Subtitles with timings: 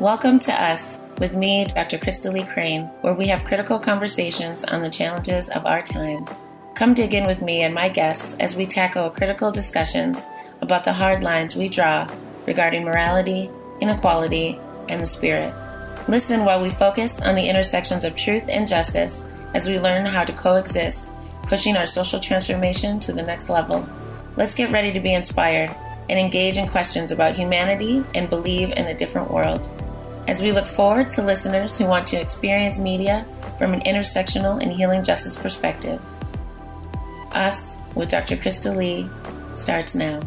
[0.00, 1.96] Welcome to Us with me, Dr.
[1.96, 6.26] Krista Lee Crane, where we have critical conversations on the challenges of our time.
[6.74, 10.20] Come dig in with me and my guests as we tackle critical discussions
[10.60, 12.06] about the hard lines we draw
[12.46, 14.60] regarding morality, inequality,
[14.90, 15.54] and the spirit.
[16.08, 19.24] Listen while we focus on the intersections of truth and justice
[19.54, 21.10] as we learn how to coexist,
[21.44, 23.88] pushing our social transformation to the next level.
[24.36, 25.74] Let's get ready to be inspired
[26.10, 29.70] and engage in questions about humanity and believe in a different world.
[30.28, 33.24] As we look forward to listeners who want to experience media
[33.58, 36.02] from an intersectional and healing justice perspective.
[37.30, 38.36] Us with Dr.
[38.36, 39.08] Krista Lee
[39.54, 40.20] starts now.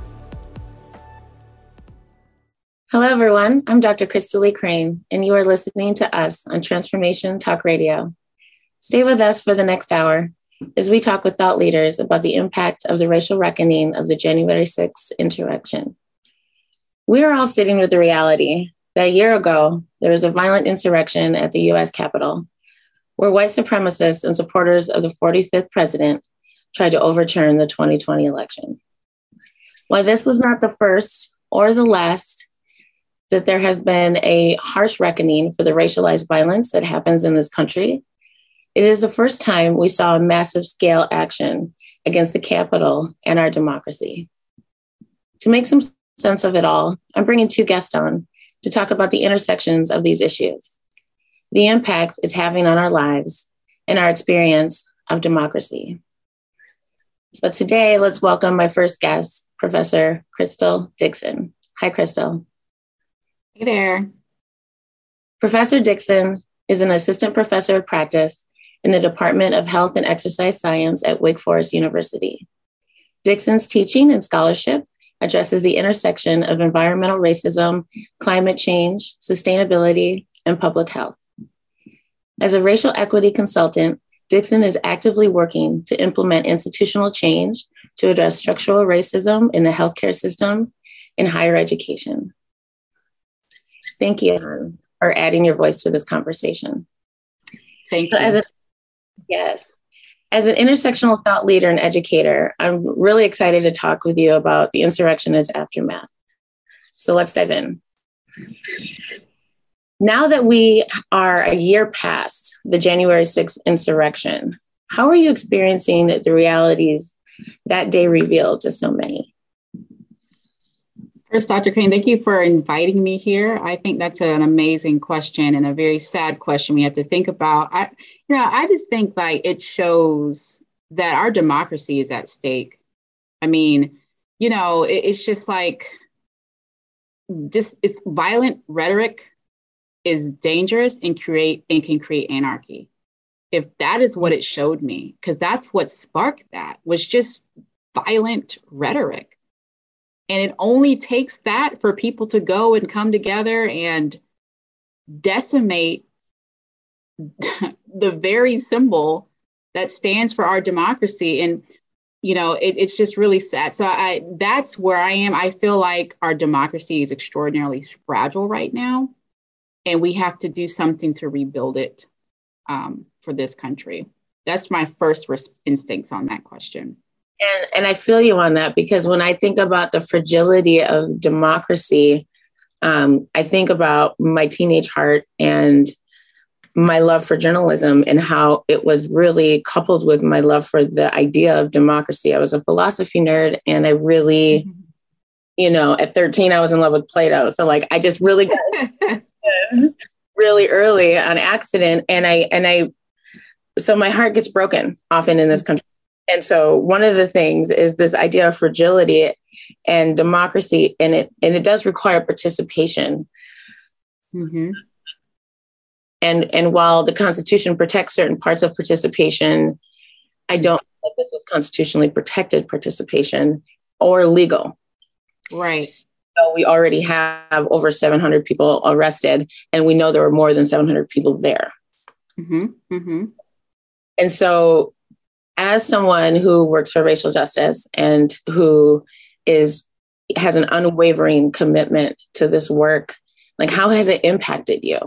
[2.92, 3.64] Hello, everyone.
[3.68, 4.08] I'm Dr.
[4.08, 8.16] Krista Lee Crane, and you are listening to us on Transformation Talk Radio.
[8.80, 10.32] Stay with us for the next hour
[10.78, 14.16] as we talk with thought leaders about the impact of the racial reckoning of the
[14.16, 15.98] January 6th insurrection.
[17.06, 20.68] We are all sitting with the reality that a year ago, there was a violent
[20.68, 22.44] insurrection at the US Capitol
[23.16, 26.22] where white supremacists and supporters of the 45th president
[26.76, 28.82] tried to overturn the 2020 election.
[29.88, 32.50] While this was not the first or the last
[33.30, 37.48] that there has been a harsh reckoning for the racialized violence that happens in this
[37.48, 38.04] country.
[38.76, 41.74] It is the first time we saw a massive scale action
[42.06, 44.28] against the Capitol and our democracy.
[45.42, 45.82] To make some
[46.18, 48.28] sense of it all, I'm bringing two guests on
[48.64, 50.80] to talk about the intersections of these issues,
[51.52, 53.50] the impact it's having on our lives,
[53.88, 56.02] and our experience of democracy.
[57.34, 61.54] So today, let's welcome my first guest, Professor Crystal Dixon.
[61.80, 62.46] Hi, Crystal.
[63.54, 64.10] Hey there.
[65.40, 68.46] Professor Dixon is an assistant professor of practice
[68.84, 72.48] in the Department of Health and Exercise Science at Wake Forest University.
[73.24, 74.86] Dixon's teaching and scholarship
[75.22, 77.86] addresses the intersection of environmental racism,
[78.20, 81.18] climate change, sustainability, and public health.
[82.42, 87.66] As a racial equity consultant, Dixon is actively working to implement institutional change
[87.98, 90.72] to address structural racism in the healthcare system
[91.18, 92.34] and higher education.
[94.00, 96.88] Thank you for adding your voice to this conversation.
[97.90, 98.26] Thank so you.
[98.26, 98.44] As a,
[99.28, 99.76] yes.
[100.32, 104.72] As an intersectional thought leader and educator, I'm really excited to talk with you about
[104.72, 106.12] the insurrection as aftermath.
[106.96, 107.82] So let's dive in.
[110.00, 114.56] Now that we are a year past the January 6th insurrection,
[114.88, 117.16] how are you experiencing the realities
[117.66, 119.34] that day revealed to so many?
[121.32, 121.72] First, Dr.
[121.72, 123.60] Crane, thank you for inviting me here.
[123.62, 127.28] I think that's an amazing question and a very sad question we have to think
[127.28, 127.70] about.
[127.72, 127.92] I,
[128.28, 132.80] you know, I just think like it shows that our democracy is at stake.
[133.44, 134.00] I mean,
[134.40, 135.86] you know, it, it's just like
[137.52, 139.32] just it's violent rhetoric
[140.04, 142.90] is dangerous and create and can create anarchy.
[143.52, 147.46] If that is what it showed me, because that's what sparked that was just
[147.94, 149.39] violent rhetoric
[150.30, 154.16] and it only takes that for people to go and come together and
[155.22, 156.06] decimate
[157.20, 159.28] the very symbol
[159.74, 161.42] that stands for our democracy.
[161.42, 161.64] And,
[162.22, 163.76] you know, it, it's just really sad.
[163.76, 165.34] So I that's where I am.
[165.34, 169.10] I feel like our democracy is extraordinarily fragile right now.
[169.86, 172.06] And we have to do something to rebuild it
[172.68, 174.06] um, for this country.
[174.46, 176.98] That's my first res- instincts on that question.
[177.42, 181.20] And, and I feel you on that because when I think about the fragility of
[181.20, 182.28] democracy,
[182.82, 185.88] um, I think about my teenage heart and
[186.76, 191.14] my love for journalism and how it was really coupled with my love for the
[191.16, 192.34] idea of democracy.
[192.34, 194.82] I was a philosophy nerd and I really, mm-hmm.
[195.58, 197.50] you know, at 13, I was in love with Plato.
[197.52, 198.50] So like I just really
[200.36, 202.06] really early on accident.
[202.08, 202.92] And I, and I,
[203.78, 205.84] so my heart gets broken often in this country
[206.30, 209.34] and so one of the things is this idea of fragility
[209.88, 213.28] and democracy, and it and it does require participation.
[214.34, 214.72] Mm-hmm.
[216.22, 219.80] And and while the Constitution protects certain parts of participation,
[220.48, 223.64] I don't think this was constitutionally protected participation
[224.00, 224.78] or legal.
[225.52, 225.90] Right.
[226.38, 230.66] So we already have over 700 people arrested, and we know there were more than
[230.66, 231.74] 700 people there.
[232.40, 232.66] Mm-hmm.
[232.94, 233.26] Mm-hmm.
[234.18, 234.94] And so
[235.60, 239.06] as someone who works for racial justice and who
[239.46, 239.84] is
[240.38, 243.16] has an unwavering commitment to this work
[243.60, 245.00] like how has it impacted you?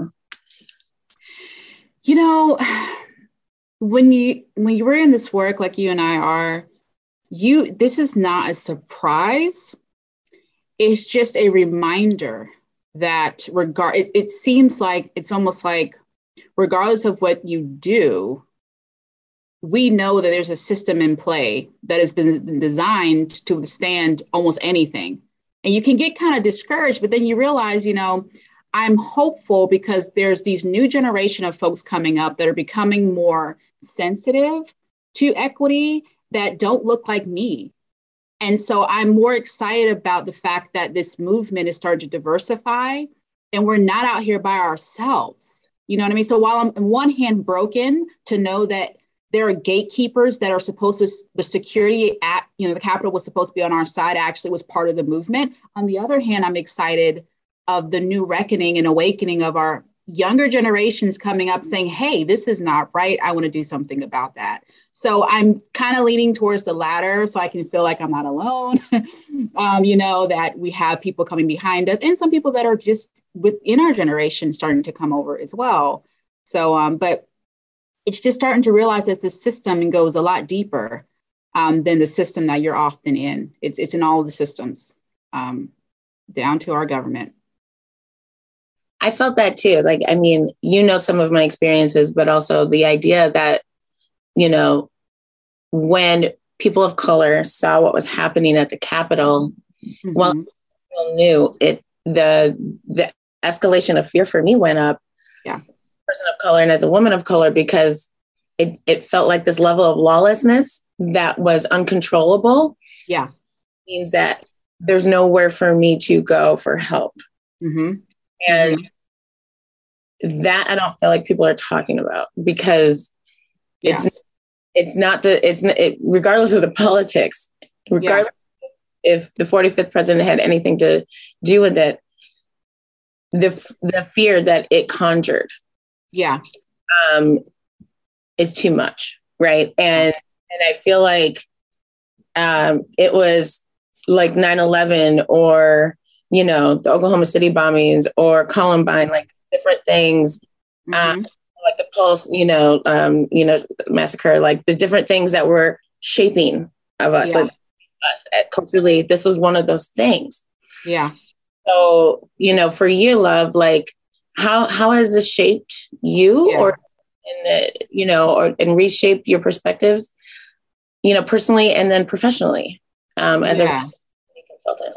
[2.05, 2.59] You know
[3.79, 6.69] when you when you were in this work like you and i are
[7.31, 9.75] you this is not a surprise.
[10.79, 12.51] It's just a reminder
[12.95, 15.97] that regard it, it seems like it's almost like
[16.57, 18.45] regardless of what you do
[19.63, 24.59] we know that there's a system in play that has been designed to withstand almost
[24.63, 25.23] anything
[25.65, 28.29] and you can get kind of discouraged but then you realize you know
[28.75, 33.57] i'm hopeful because there's these new generation of folks coming up that are becoming more
[33.83, 34.75] sensitive
[35.15, 37.73] to equity that don't look like me
[38.43, 43.05] and so I'm more excited about the fact that this movement is starting to diversify
[43.53, 45.69] and we're not out here by ourselves.
[45.87, 46.25] You know what I mean?
[46.25, 48.97] So while I'm on one hand broken to know that
[49.33, 53.25] there are gatekeepers that are supposed to the security at you know the capitol was
[53.25, 56.21] supposed to be on our side actually was part of the movement on the other
[56.21, 57.27] hand i'm excited
[57.69, 62.49] of the new reckoning and awakening of our younger generations coming up saying, hey, this
[62.49, 63.19] is not right.
[63.23, 64.65] I want to do something about that.
[64.93, 68.27] So I'm kind of leaning towards the latter so I can feel like I'm not
[68.27, 68.79] alone.
[69.57, 72.77] um, you know, that we have people coming behind us and some people that are
[72.77, 76.05] just within our generation starting to come over as well.
[76.45, 77.29] So, um, but
[78.05, 81.07] it's just starting to realize that the system goes a lot deeper
[81.55, 83.53] um, than the system that you're often in.
[83.61, 84.97] It's, it's in all of the systems,
[85.33, 85.71] um,
[86.31, 87.35] down to our government.
[89.01, 89.83] I felt that too.
[89.83, 93.63] Like, I mean, you know, some of my experiences, but also the idea that,
[94.35, 94.91] you know,
[95.73, 99.53] when people of color saw what was happening at the Capitol,
[99.85, 100.13] mm-hmm.
[100.15, 100.35] well,
[101.15, 102.57] knew it, the,
[102.87, 103.13] the
[103.43, 105.01] escalation of fear for me went up.
[105.45, 105.61] Yeah.
[106.13, 108.11] Person of color and as a woman of color, because
[108.59, 112.77] it, it felt like this level of lawlessness that was uncontrollable.
[113.09, 113.29] Yeah.
[113.89, 114.45] Means that
[114.79, 117.17] there's nowhere for me to go for help.
[117.63, 118.01] Mm-hmm.
[118.47, 118.91] And
[120.43, 123.11] that I don't feel like people are talking about because
[123.81, 123.97] yeah.
[123.97, 124.09] it's
[124.75, 127.51] it's not the it's it, regardless of the politics,
[127.91, 128.33] regardless
[129.05, 129.15] yeah.
[129.15, 131.05] if the 45th president had anything to
[131.43, 132.01] do with it,
[133.33, 133.51] the
[133.83, 135.51] the fear that it conjured,
[136.13, 136.41] yeah,
[137.13, 137.41] um,
[138.39, 139.73] is too much, right?
[139.79, 141.45] And and I feel like
[142.37, 143.63] um, it was
[144.09, 145.97] like 9-11 or
[146.31, 150.39] you know the oklahoma city bombings or columbine like different things,
[150.89, 150.95] mm-hmm.
[150.95, 151.27] um,
[151.65, 155.79] like the Pulse, you know, um, you know, massacre, like the different things that were
[156.01, 157.43] shaping of us, yeah.
[157.43, 157.51] like
[158.13, 159.03] us at culturally.
[159.03, 160.45] This was one of those things.
[160.85, 161.13] Yeah.
[161.67, 163.93] So you know, for you, love, like
[164.35, 166.59] how how has this shaped you, yeah.
[166.59, 166.79] or
[167.25, 170.13] in the, you know, or and reshaped your perspectives,
[171.03, 172.83] you know, personally and then professionally,
[173.17, 173.87] um, as yeah.
[173.87, 174.93] a consultant.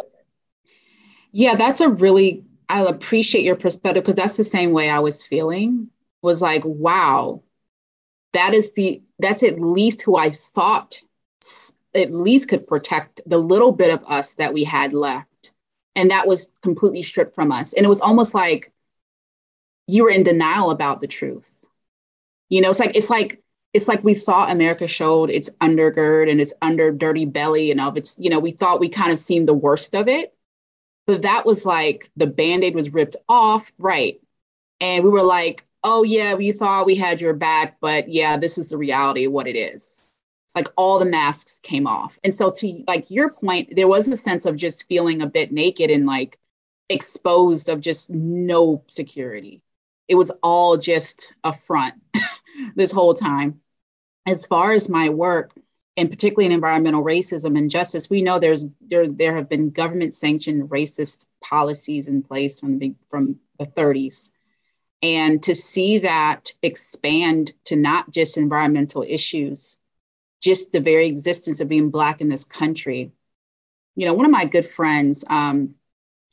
[1.31, 5.25] Yeah, that's a really I'll appreciate your perspective because that's the same way I was
[5.25, 5.89] feeling
[6.21, 7.43] was like, wow,
[8.33, 11.01] that is the, that's at least who I thought
[11.93, 15.53] at least could protect the little bit of us that we had left.
[15.95, 17.73] And that was completely stripped from us.
[17.73, 18.71] And it was almost like
[19.87, 21.65] you were in denial about the truth.
[22.49, 23.41] You know, it's like, it's like,
[23.73, 27.97] it's like we saw America showed its undergird and its under dirty belly and of
[27.97, 30.35] its, you know, we thought we kind of seen the worst of it
[31.05, 34.19] but that was like the band-aid was ripped off, right?
[34.81, 38.57] And we were like, oh yeah, we thought we had your back, but yeah, this
[38.57, 40.01] is the reality of what it is.
[40.55, 42.17] Like all the masks came off.
[42.23, 45.51] And so to like your point, there was a sense of just feeling a bit
[45.51, 46.39] naked and like
[46.89, 49.61] exposed of just no security.
[50.07, 51.95] It was all just a front
[52.75, 53.61] this whole time.
[54.27, 55.51] As far as my work,
[55.97, 60.13] and particularly in environmental racism and justice, we know there's there there have been government
[60.13, 64.31] sanctioned racist policies in place from the from the 30s.
[65.01, 69.77] And to see that expand to not just environmental issues,
[70.41, 73.11] just the very existence of being Black in this country.
[73.95, 75.75] You know, one of my good friends, um,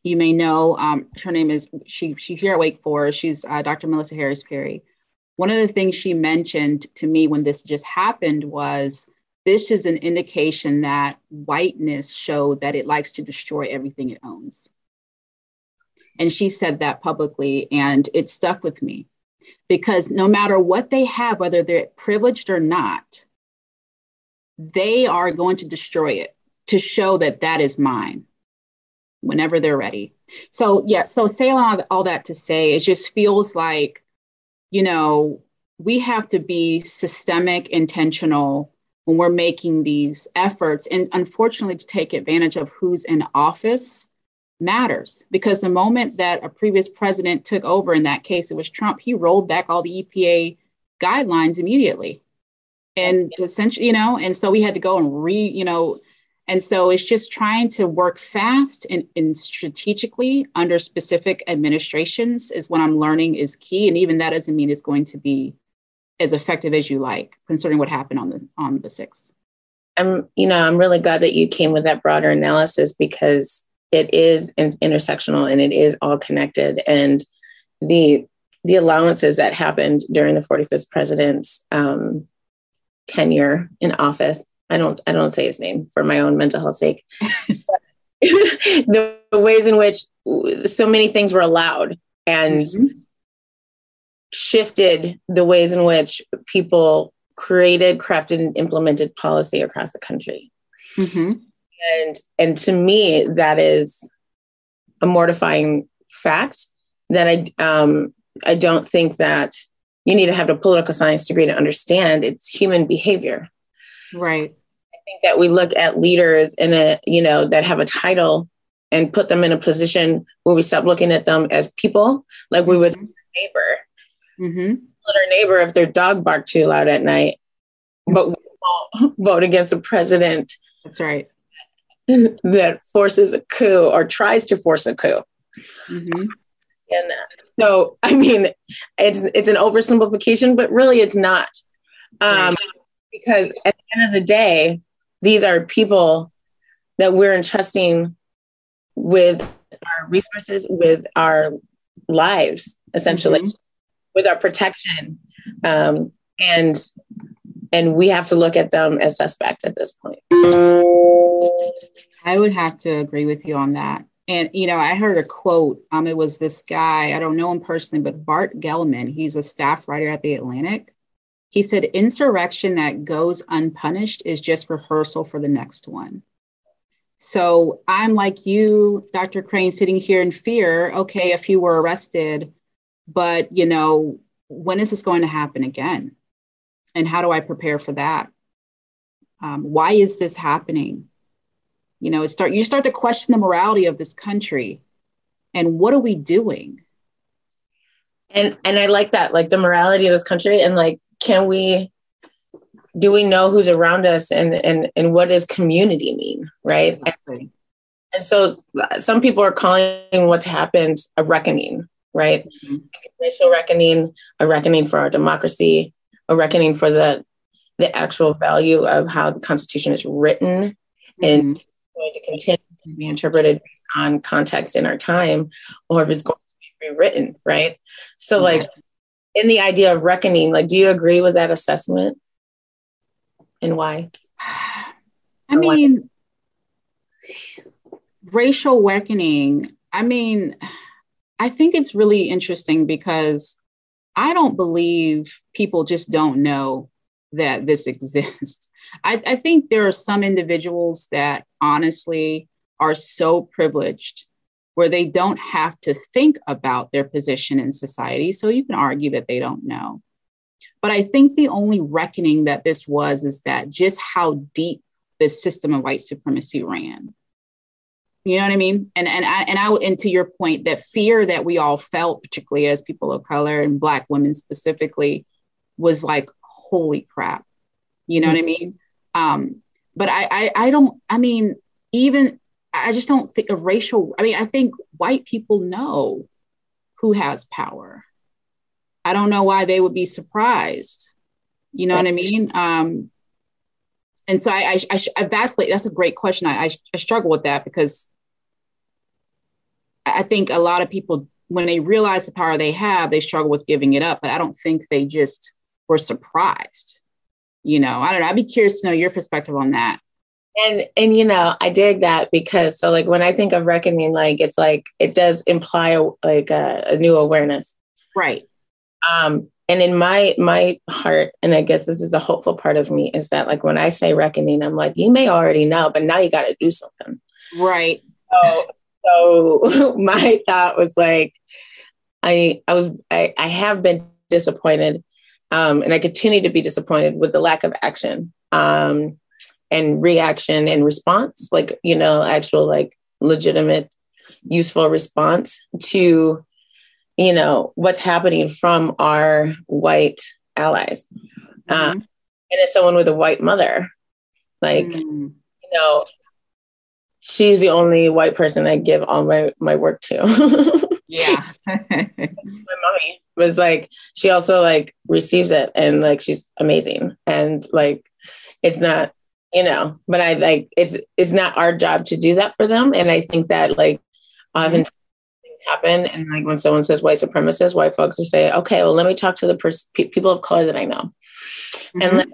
[0.02, 3.18] you may know, um, her name is, she, she's here at Wake Forest.
[3.18, 3.87] She's uh, Dr.
[3.87, 4.82] Melissa Harris Perry.
[5.37, 9.09] One of the things she mentioned to me when this just happened was
[9.44, 14.68] this is an indication that whiteness showed that it likes to destroy everything it owns.
[16.18, 19.06] And she said that publicly, and it stuck with me
[19.68, 23.25] because no matter what they have, whether they're privileged or not,
[24.59, 28.26] they are going to destroy it to show that that is mine
[29.23, 30.12] whenever they're ready.
[30.50, 34.05] So, yeah, so say all that to say, it just feels like,
[34.71, 35.43] you know,
[35.79, 38.73] we have to be systemic, intentional
[39.05, 40.87] when we're making these efforts.
[40.87, 44.09] And unfortunately, to take advantage of who's in office
[44.61, 48.71] matters because the moment that a previous president took over, in that case, it was
[48.71, 50.57] Trump, he rolled back all the EPA
[51.02, 52.23] guidelines immediately.
[52.97, 55.99] And essentially, you know, and so we had to go and re, you know,
[56.49, 62.69] And so it's just trying to work fast and, and strategically under specific administrations is
[62.69, 63.89] what I'm learning is key.
[63.89, 65.55] And even that doesn't mean it's going to be
[66.19, 69.31] as effective as you like, considering what happened on the on the sixth.
[69.97, 74.13] I'm, you know, I'm really glad that you came with that broader analysis because it
[74.15, 76.81] is intersectional and it is all connected.
[76.87, 77.23] And
[77.81, 78.27] the
[78.65, 82.29] the allowances that happened during the 45th president's um,
[83.09, 84.45] tenure in office.
[84.73, 87.05] I don't I don't say his name for my own mental health sake.
[88.21, 90.05] the, the, ways in which
[90.67, 92.87] so many things were allowed and mm-hmm.
[94.33, 100.50] shifted the ways in which people created, crafted, and implemented policy across the country.
[100.99, 101.33] Mm-hmm.
[101.95, 104.09] And and to me, that is
[105.02, 106.67] a mortifying fact
[107.11, 108.14] that I um,
[108.47, 109.55] I don't think that
[110.05, 113.49] you need to have a political science degree to understand it's human behavior.
[114.14, 114.55] Right.
[115.02, 118.49] I think that we look at leaders in a, you know, that have a title
[118.92, 122.66] and put them in a position where we stop looking at them as people, like
[122.66, 123.06] we would mm-hmm.
[123.37, 123.78] neighbor.
[124.38, 124.85] Mm-hmm.
[125.06, 127.40] Let our neighbor if their dog barked too loud at night,
[128.06, 128.35] but we
[129.00, 130.52] won't vote against a president.
[130.85, 131.28] That's right.
[132.06, 135.23] That forces a coup or tries to force a coup.
[135.88, 136.26] Mm-hmm.
[136.90, 137.12] And
[137.59, 138.49] so, I mean,
[138.99, 141.49] it's it's an oversimplification, but really it's not,
[142.21, 142.56] um,
[143.11, 144.80] because at the end of the day,
[145.23, 146.33] these are people
[146.99, 148.17] that we're entrusting
[148.95, 151.52] with our resources, with our
[152.09, 153.49] lives, essentially, mm-hmm.
[154.14, 155.19] with our protection,
[155.64, 156.76] um, and
[157.73, 160.19] and we have to look at them as suspect at this point.
[162.25, 164.05] I would have to agree with you on that.
[164.29, 165.81] And you know, I heard a quote.
[165.91, 167.14] Um, it was this guy.
[167.14, 169.12] I don't know him personally, but Bart Gellman.
[169.12, 170.95] He's a staff writer at the Atlantic.
[171.52, 176.23] He said, "Insurrection that goes unpunished is just rehearsal for the next one."
[177.18, 179.42] So I'm like you, Dr.
[179.42, 180.90] Crane, sitting here in fear.
[180.90, 182.52] Okay, a few were arrested,
[183.06, 184.18] but you know,
[184.49, 186.16] when is this going to happen again?
[186.97, 188.32] And how do I prepare for that?
[189.40, 191.09] Um, why is this happening?
[192.02, 194.82] you know start you start to question the morality of this country
[195.54, 196.82] and what are we doing
[198.28, 201.91] and and i like that like the morality of this country and like can we
[202.99, 207.50] do we know who's around us and and and what does community mean right exactly.
[208.12, 208.52] and so
[208.99, 212.76] some people are calling what's happened a reckoning right mm-hmm.
[213.21, 215.95] racial reckoning a reckoning for our democracy
[216.29, 217.25] a reckoning for the
[217.79, 221.25] the actual value of how the constitution is written mm-hmm.
[221.25, 221.61] and
[222.02, 225.50] going to continue to be interpreted based on context in our time
[225.88, 227.79] or if it's going to be rewritten, right?
[228.19, 228.43] So, yeah.
[228.43, 228.71] like,
[229.35, 232.19] in the idea of reckoning, like, do you agree with that assessment
[233.61, 234.11] and why?
[235.49, 236.09] I mean,
[238.33, 240.57] racial reckoning, I mean,
[241.39, 243.61] I think it's really interesting because
[244.17, 246.91] I don't believe people just don't know
[247.33, 248.69] that this exists.
[249.05, 252.49] I, I think there are some individuals that honestly
[252.79, 254.27] are so privileged
[254.75, 258.33] where they don't have to think about their position in society.
[258.33, 260.02] So you can argue that they don't know.
[260.81, 264.83] But I think the only reckoning that this was is that just how deep
[265.21, 267.14] this system of white supremacy ran.
[268.25, 268.91] You know what I mean?
[268.95, 272.23] And and I and I and to your point, that fear that we all felt,
[272.23, 275.26] particularly as people of color and black women specifically,
[275.76, 277.45] was like, holy crap.
[278.07, 278.35] You know mm-hmm.
[278.35, 278.79] what I mean?
[279.14, 279.62] Um,
[279.95, 281.57] but I, I, I don't, I mean,
[281.93, 282.41] even,
[282.73, 286.29] I just don't think of racial, I mean, I think white people know
[286.99, 288.05] who has power.
[289.05, 291.14] I don't know why they would be surprised.
[291.73, 292.50] You know what I mean?
[292.55, 293.11] Um,
[294.29, 296.47] and so I, I, I, I vastly, that's a great question.
[296.47, 298.09] I, I, I struggle with that because
[300.07, 303.50] I think a lot of people, when they realize the power they have, they struggle
[303.50, 304.21] with giving it up.
[304.23, 305.52] But I don't think they just
[305.88, 307.02] were surprised
[307.62, 310.00] you know i don't know i'd be curious to know your perspective on that
[310.56, 314.12] and and you know i dig that because so like when i think of reckoning
[314.12, 317.76] like it's like it does imply a, like a, a new awareness.
[318.14, 318.44] Right.
[319.11, 322.90] Um and in my my heart and i guess this is a hopeful part of
[322.90, 326.02] me is that like when i say reckoning i'm like you may already know but
[326.02, 327.21] now you got to do something.
[327.56, 328.02] Right.
[328.32, 328.66] So
[329.04, 331.35] so my thought was like
[332.23, 335.02] i i was i, I have been disappointed
[335.52, 338.32] um, and I continue to be disappointed with the lack of action.
[338.52, 339.18] Um,
[339.73, 343.93] and reaction and response, like, you know, actual, like, legitimate,
[344.45, 346.45] useful response to,
[347.17, 350.21] you know, what's happening from our white
[350.57, 351.09] allies.
[351.69, 351.73] Mm-hmm.
[351.73, 352.09] Um,
[352.50, 353.88] and as someone with a white mother,
[354.61, 355.33] like, mm.
[355.33, 356.05] you know,
[357.21, 360.99] she's the only white person I give all my my work to.
[361.09, 361.43] yeah.
[361.67, 367.17] my mommy was like, she also like receives it and like she's amazing.
[367.26, 368.11] And like
[368.62, 369.14] it's not,
[369.52, 372.92] you know, but I like it's it's not our job to do that for them.
[372.94, 374.00] And I think that like
[374.54, 375.71] often mm-hmm.
[375.71, 379.06] happen and like when someone says white supremacist, white folks will say, okay, well let
[379.06, 381.12] me talk to the pers- people of color that I know.
[381.94, 382.02] Mm-hmm.
[382.02, 382.28] And let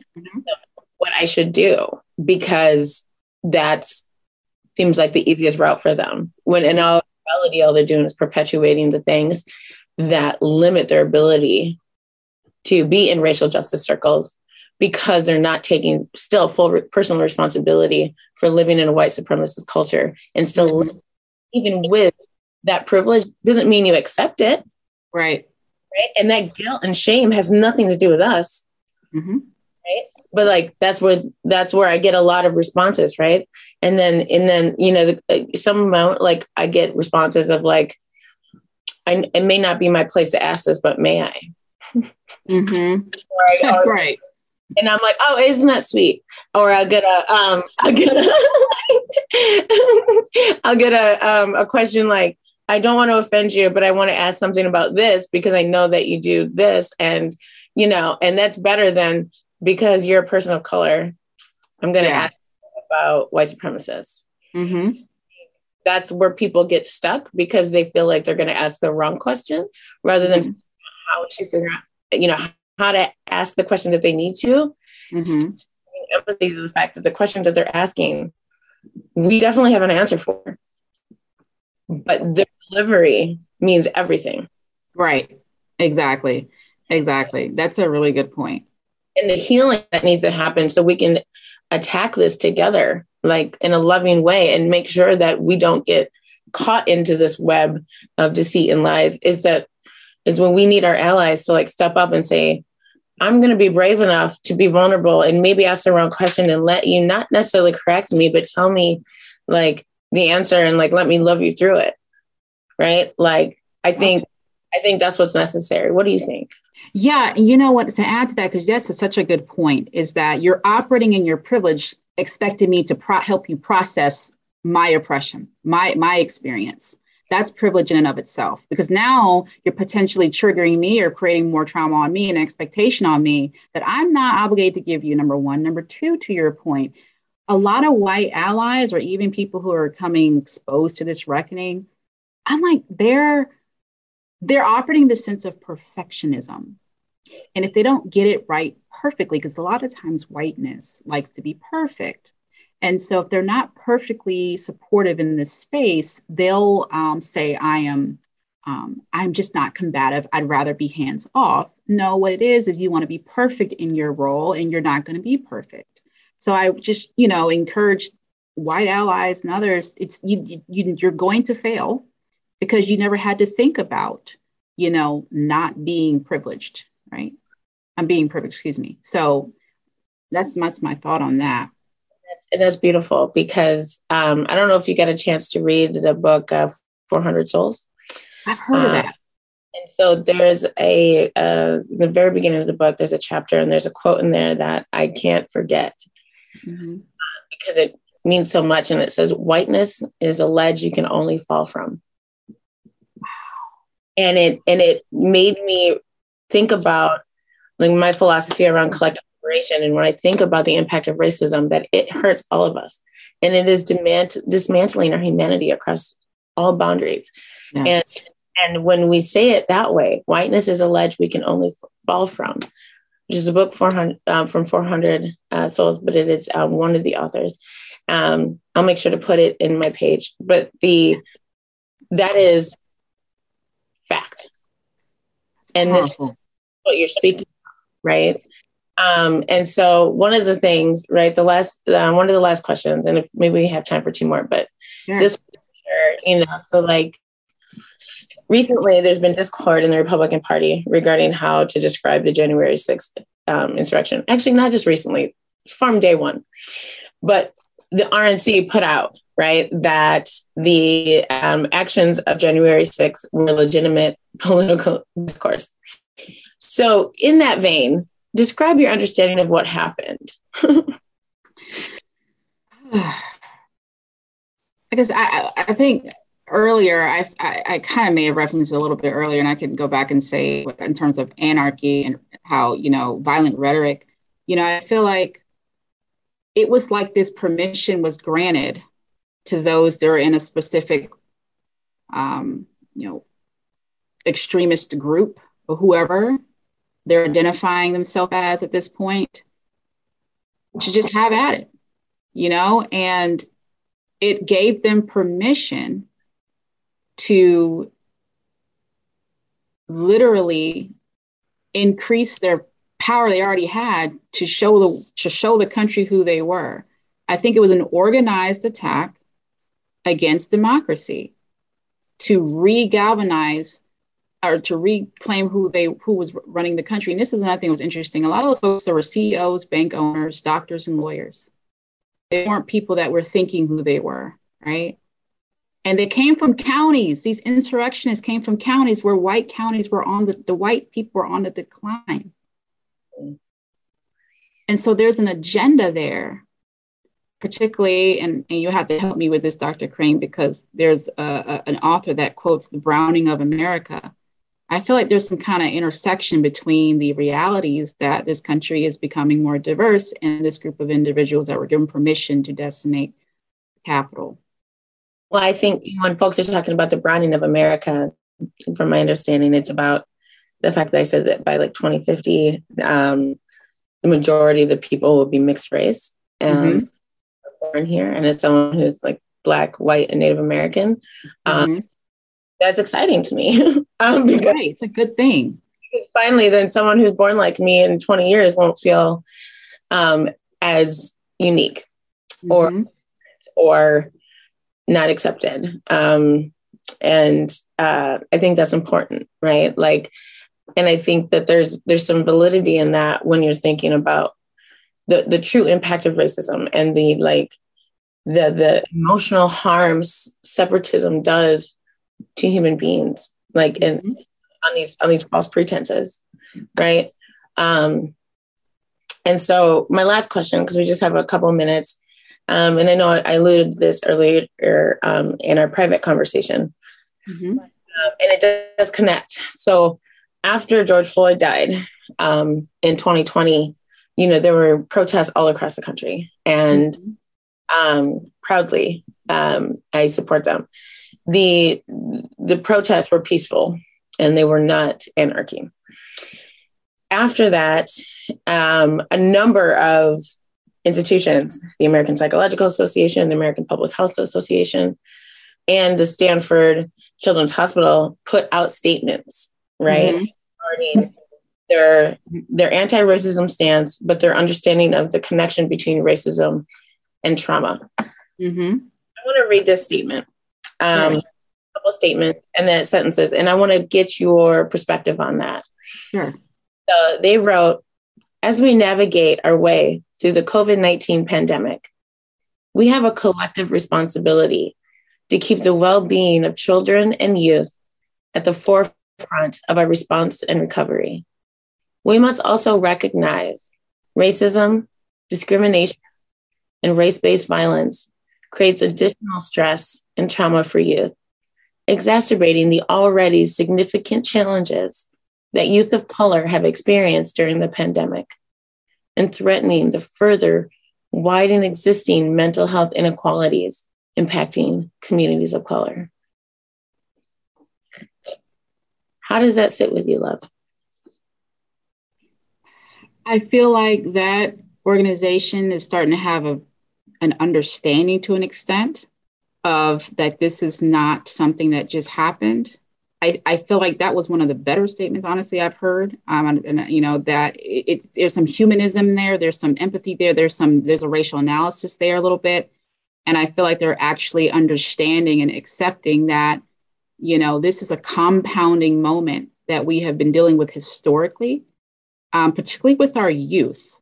[0.99, 3.05] what I should do because
[3.43, 4.07] that's
[4.77, 6.33] seems like the easiest route for them.
[6.45, 9.45] When in all reality, all they're doing is perpetuating the things
[9.97, 11.81] that limit their ability
[12.65, 14.37] to be in racial justice circles
[14.79, 20.17] because they're not taking still full personal responsibility for living in a white supremacist culture
[20.35, 20.99] and still mm-hmm.
[21.53, 22.15] even with
[22.65, 24.63] that privilege doesn't mean you accept it
[25.13, 25.49] right
[25.93, 28.65] right and that guilt and shame has nothing to do with us
[29.15, 29.39] mm-hmm.
[29.87, 33.49] right but like that's where that's where I get a lot of responses, right?
[33.83, 37.63] And then and then you know the, uh, some amount like I get responses of
[37.63, 37.97] like,
[39.07, 41.41] I, it may not be my place to ask this, but may I?
[42.49, 43.09] Mm-hmm.
[43.69, 44.19] or, right.
[44.77, 46.23] And I'm like, oh, isn't that sweet?
[46.55, 48.33] Or I'll get a um, I'll get a
[50.65, 53.93] I'll get a um a question like, I don't want to offend you, but I
[53.93, 57.35] want to ask something about this because I know that you do this, and
[57.75, 59.31] you know, and that's better than
[59.63, 61.15] because you're a person of color,
[61.83, 62.25] I'm going to yeah.
[62.25, 62.33] ask
[62.91, 64.25] about white supremacists.
[64.55, 65.03] Mm-hmm.
[65.85, 69.19] That's where people get stuck because they feel like they're going to ask the wrong
[69.19, 69.69] question
[70.03, 70.51] rather than mm-hmm.
[71.13, 72.39] how to figure out, you know,
[72.79, 74.75] how to ask the question that they need to.
[75.13, 75.51] Mm-hmm.
[76.15, 78.33] Empathy to the fact that the questions that they're asking,
[79.15, 80.59] we definitely have an answer for,
[81.89, 84.49] but the delivery means everything.
[84.95, 85.39] Right.
[85.79, 86.49] Exactly.
[86.89, 87.51] Exactly.
[87.51, 88.65] That's a really good point
[89.21, 91.19] and the healing that needs to happen so we can
[91.71, 96.11] attack this together like in a loving way and make sure that we don't get
[96.53, 97.85] caught into this web
[98.17, 99.67] of deceit and lies is that
[100.25, 102.63] is when we need our allies to like step up and say
[103.21, 106.51] i'm going to be brave enough to be vulnerable and maybe ask the wrong question
[106.51, 109.03] and let you not necessarily correct me but tell me
[109.47, 111.95] like the answer and like let me love you through it
[112.79, 114.25] right like i think
[114.75, 116.51] i think that's what's necessary what do you think
[116.93, 117.91] yeah, you know what?
[117.91, 121.13] To add to that, because that's a, such a good point, is that you're operating
[121.13, 124.33] in your privilege, expecting me to pro- help you process
[124.65, 126.97] my oppression, my my experience.
[127.31, 131.65] That's privilege in and of itself, because now you're potentially triggering me or creating more
[131.65, 135.15] trauma on me and expectation on me that I'm not obligated to give you.
[135.15, 136.97] Number one, number two, to your point,
[137.47, 141.87] a lot of white allies or even people who are coming exposed to this reckoning,
[142.47, 143.51] I'm like they're
[144.41, 146.75] they're operating the sense of perfectionism.
[147.55, 151.31] And if they don't get it right perfectly, because a lot of times whiteness likes
[151.31, 152.33] to be perfect.
[152.81, 158.19] And so if they're not perfectly supportive in this space, they'll um, say, I am.
[158.67, 160.27] Um, I'm just not combative.
[160.31, 161.73] I'd rather be hands off.
[161.89, 164.83] No, what it is is you want to be perfect in your role and you're
[164.83, 166.03] not going to be perfect.
[166.37, 168.11] So I just, you know, encourage
[168.57, 169.97] white allies and others.
[169.99, 172.05] It's you, you you're going to fail
[172.61, 174.37] because you never had to think about,
[174.77, 177.33] you know, not being privileged, right?
[177.97, 178.99] I'm being privileged, excuse me.
[179.01, 179.53] So
[180.31, 181.71] that's that's my thought on that.
[182.29, 185.95] That's, that's beautiful because um, I don't know if you get a chance to read
[185.95, 186.69] the book uh,
[187.09, 187.89] 400 Souls.
[188.47, 189.15] I've heard of uh, that.
[189.75, 193.71] And so there's a, uh, the very beginning of the book, there's a chapter and
[193.71, 195.95] there's a quote in there that I can't forget
[196.67, 196.97] mm-hmm.
[197.51, 198.91] because it means so much.
[198.91, 202.03] And it says, whiteness is a ledge you can only fall from
[204.19, 205.97] and it and it made me
[206.51, 207.21] think about
[207.79, 209.23] like my philosophy around collective
[209.83, 213.03] and when i think about the impact of racism that it hurts all of us
[213.41, 216.15] and it is demand, dismantling our humanity across
[216.57, 217.31] all boundaries
[217.73, 218.15] yes.
[218.17, 218.25] and
[218.61, 221.71] and when we say it that way whiteness is a ledge we can only
[222.07, 222.55] fall from
[223.29, 226.97] which is a book 400 um, from 400 uh, souls but it is um, one
[226.97, 227.59] of the authors
[228.09, 231.19] um, i'll make sure to put it in my page but the
[232.11, 232.77] that is
[234.09, 234.51] fact.
[235.75, 237.47] And what you're speaking,
[238.03, 238.43] right?
[238.99, 242.63] Um, and so one of the things, right, the last, uh, one of the last
[242.63, 244.69] questions, and if maybe we have time for two more, but
[245.07, 245.21] sure.
[245.21, 245.39] this,
[246.25, 247.19] you know, so like
[248.49, 253.11] recently there's been discord in the Republican Party regarding how to describe the January 6th
[253.47, 254.25] um, insurrection.
[254.29, 255.35] Actually, not just recently,
[255.69, 256.45] from day one,
[257.23, 257.55] but
[257.91, 259.71] the RNC put out right?
[259.71, 265.69] That the um, actions of January 6th were legitimate political discourse.
[266.59, 268.09] So, in that vein,
[268.39, 270.31] describe your understanding of what happened.
[274.91, 276.09] Because I, I think
[276.49, 279.55] earlier I, I, I kind of made a reference a little bit earlier, and I
[279.55, 284.07] can go back and say in terms of anarchy and how you know violent rhetoric.
[284.47, 285.45] You know, I feel like
[286.55, 288.83] it was like this permission was granted
[289.45, 291.11] to those that are in a specific,
[292.11, 293.25] um, you know,
[294.27, 296.39] extremist group or whoever
[297.09, 299.45] they're identifying themselves as at this point
[300.81, 301.71] to just have at it,
[302.35, 303.45] you know, and
[304.21, 306.07] it gave them permission
[307.17, 307.91] to
[309.89, 310.91] literally
[311.75, 312.67] increase their
[312.99, 316.85] power they already had to show the to show the country who they were.
[317.27, 319.17] I think it was an organized attack
[320.05, 321.35] against democracy
[322.21, 323.83] to re-galvanize
[324.45, 327.13] or to reclaim who they who was running the country.
[327.13, 328.25] And this is another thing that was interesting.
[328.25, 331.51] A lot of those folks that were CEOs, bank owners, doctors, and lawyers.
[332.31, 334.99] They weren't people that were thinking who they were, right?
[335.85, 337.23] And they came from counties.
[337.23, 341.27] These insurrectionists came from counties where white counties were on the, the white people were
[341.27, 342.33] on the decline.
[344.69, 346.45] And so there's an agenda there,
[347.41, 349.89] particularly, and, and you have to help me with this, Dr.
[349.89, 354.15] Crane, because there's a, a, an author that quotes the Browning of America
[354.71, 358.99] I feel like there's some kind of intersection between the realities that this country is
[358.99, 363.15] becoming more diverse and this group of individuals that were given permission to designate
[363.87, 364.39] Capitol.
[365.31, 368.13] Well, I think when folks are talking about the browning of America,
[368.77, 370.07] from my understanding, it's about
[370.61, 373.37] the fact that I said that by like 2050, um,
[374.03, 376.87] the majority of the people will be mixed race and mm-hmm.
[377.73, 378.11] born here.
[378.11, 381.01] And as someone who's like Black, white, and Native American,
[381.47, 381.87] um, mm-hmm
[382.61, 383.63] that's exciting to me.
[384.01, 385.61] um, because, right, it's a good thing.
[385.91, 389.25] Because finally, then someone who's born like me in 20 years won't feel
[389.91, 391.85] um, as unique
[392.45, 392.53] mm-hmm.
[392.53, 392.85] or
[393.57, 394.13] or
[394.87, 395.83] not accepted.
[395.89, 396.53] Um,
[397.01, 399.77] and uh, I think that's important, right?
[399.77, 400.13] Like,
[400.77, 404.35] and I think that there's there's some validity in that when you're thinking about
[405.07, 407.55] the the true impact of racism and the like
[408.27, 411.75] the the emotional harms separatism does
[412.37, 414.13] to human beings, like and mm-hmm.
[414.67, 416.23] on these on these false pretenses,
[416.79, 417.11] right?
[417.57, 418.15] Um,
[419.25, 421.99] and so my last question, because we just have a couple of minutes,
[422.49, 424.47] um, and I know I alluded to this earlier
[425.03, 426.75] um, in our private conversation,
[427.29, 427.59] mm-hmm.
[427.59, 429.33] um, and it does connect.
[429.51, 430.01] So
[430.45, 431.87] after George Floyd died
[432.19, 433.75] um, in 2020,
[434.17, 437.11] you know there were protests all across the country, and mm-hmm.
[437.71, 440.69] Um, proudly um, I support them
[441.29, 441.83] the
[442.39, 443.79] the protests were peaceful
[444.19, 445.71] and they were not anarchy.
[447.11, 447.91] After that,
[448.47, 450.21] um, a number of
[450.85, 454.99] institutions, the American Psychological Association, the American Public Health Association,
[455.69, 460.95] and the Stanford Children's Hospital put out statements, right, mm-hmm.
[460.95, 461.15] regarding
[461.69, 466.65] their their anti-racism stance, but their understanding of the connection between racism
[467.23, 467.81] and trauma.
[468.41, 468.79] Mm-hmm.
[468.79, 470.27] I want to read this statement
[470.81, 471.23] um, right.
[471.23, 475.65] a couple statements and then sentences, and I want to get your perspective on that.
[475.83, 476.33] Sure.
[476.89, 477.85] So they wrote,
[478.43, 481.91] as we navigate our way through the COVID 19 pandemic,
[482.75, 484.77] we have a collective responsibility
[485.31, 487.73] to keep the well being of children and youth
[488.35, 491.25] at the forefront of our response and recovery.
[492.05, 493.71] We must also recognize
[494.17, 494.87] racism,
[495.29, 496.01] discrimination,
[496.83, 498.11] and race based violence
[498.51, 501.13] creates additional stress and trauma for youth,
[501.87, 505.07] exacerbating the already significant challenges
[505.53, 508.27] that youth of color have experienced during the pandemic
[509.17, 510.71] and threatening the further
[511.11, 513.87] widen existing mental health inequalities
[514.19, 516.11] impacting communities of color.
[519.21, 520.41] How does that sit with you, love?
[523.25, 524.57] I feel like that
[524.87, 526.61] organization is starting to have a
[527.21, 529.07] an understanding to an extent
[529.65, 532.79] of that this is not something that just happened.
[533.21, 536.17] I, I feel like that was one of the better statements, honestly, I've heard.
[536.29, 540.55] Um, and, you know that it's there's some humanism there, there's some empathy there, there's
[540.55, 542.73] some there's a racial analysis there a little bit,
[543.27, 546.63] and I feel like they're actually understanding and accepting that,
[547.19, 551.65] you know, this is a compounding moment that we have been dealing with historically,
[552.33, 553.98] um, particularly with our youth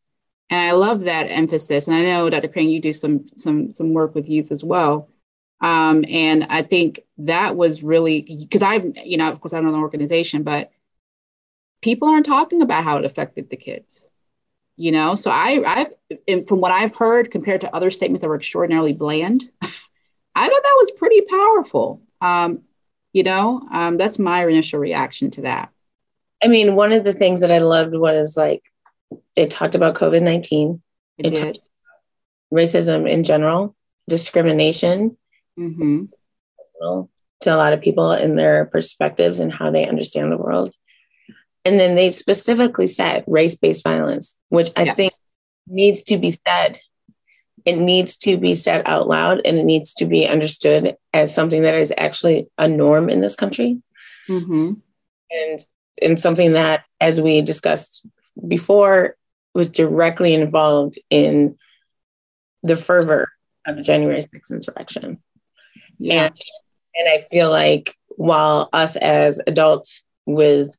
[0.51, 1.89] and I love that emphasis.
[1.89, 2.49] And I know Dr.
[2.49, 5.09] Crane, you do some some some work with youth as well.
[5.61, 9.67] Um, and I think that was really because I'm, you know, of course, I don't
[9.67, 10.71] know the organization, but
[11.83, 14.09] people aren't talking about how it affected the kids.
[14.77, 18.37] You know, so I, I've from what I've heard compared to other statements that were
[18.37, 19.51] extraordinarily bland.
[19.63, 22.03] I thought that was pretty powerful.
[22.21, 22.63] Um,
[23.15, 25.73] you know, um, that's my initial reaction to that.
[26.45, 28.71] I mean, one of the things that I loved was like
[29.35, 30.83] it talked about COVID 19,
[31.19, 31.59] it, it did.
[32.53, 33.77] racism in general,
[34.09, 35.17] discrimination
[35.59, 36.05] mm-hmm.
[37.41, 40.75] to a lot of people in their perspectives and how they understand the world.
[41.65, 44.97] And then they specifically said race based violence, which I yes.
[44.97, 45.13] think
[45.67, 46.79] needs to be said.
[47.65, 51.63] It needs to be said out loud and it needs to be understood as something
[51.63, 53.83] that is actually a norm in this country.
[54.29, 54.75] Mm-hmm.
[55.33, 55.61] And,
[56.01, 58.07] and something that, as we discussed
[58.47, 59.17] before,
[59.55, 61.57] was directly involved in
[62.63, 63.29] the fervor
[63.67, 65.19] of the January 6th insurrection.
[65.99, 66.27] Yeah.
[66.27, 66.35] And,
[66.95, 70.77] and I feel like while us as adults with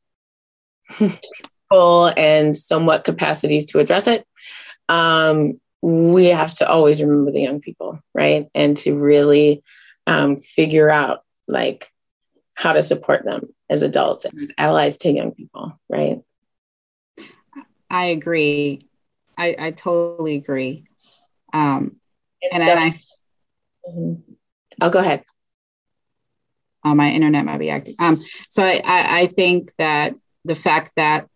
[1.69, 4.25] full and somewhat capacities to address it,
[4.89, 8.47] um, we have to always remember the young people, right?
[8.55, 9.63] And to really
[10.05, 11.91] um, figure out like
[12.55, 16.21] how to support them as adults and as allies to young people, right?
[17.89, 18.81] I agree.
[19.37, 20.85] I, I totally agree.
[21.53, 21.97] Um,
[22.51, 22.89] and, and, I,
[23.89, 24.13] mm-hmm.
[24.81, 25.23] I'll go ahead.
[26.83, 27.95] Uh, my internet might be acting.
[27.99, 28.19] Um,
[28.49, 31.27] so I, I, I think that the fact that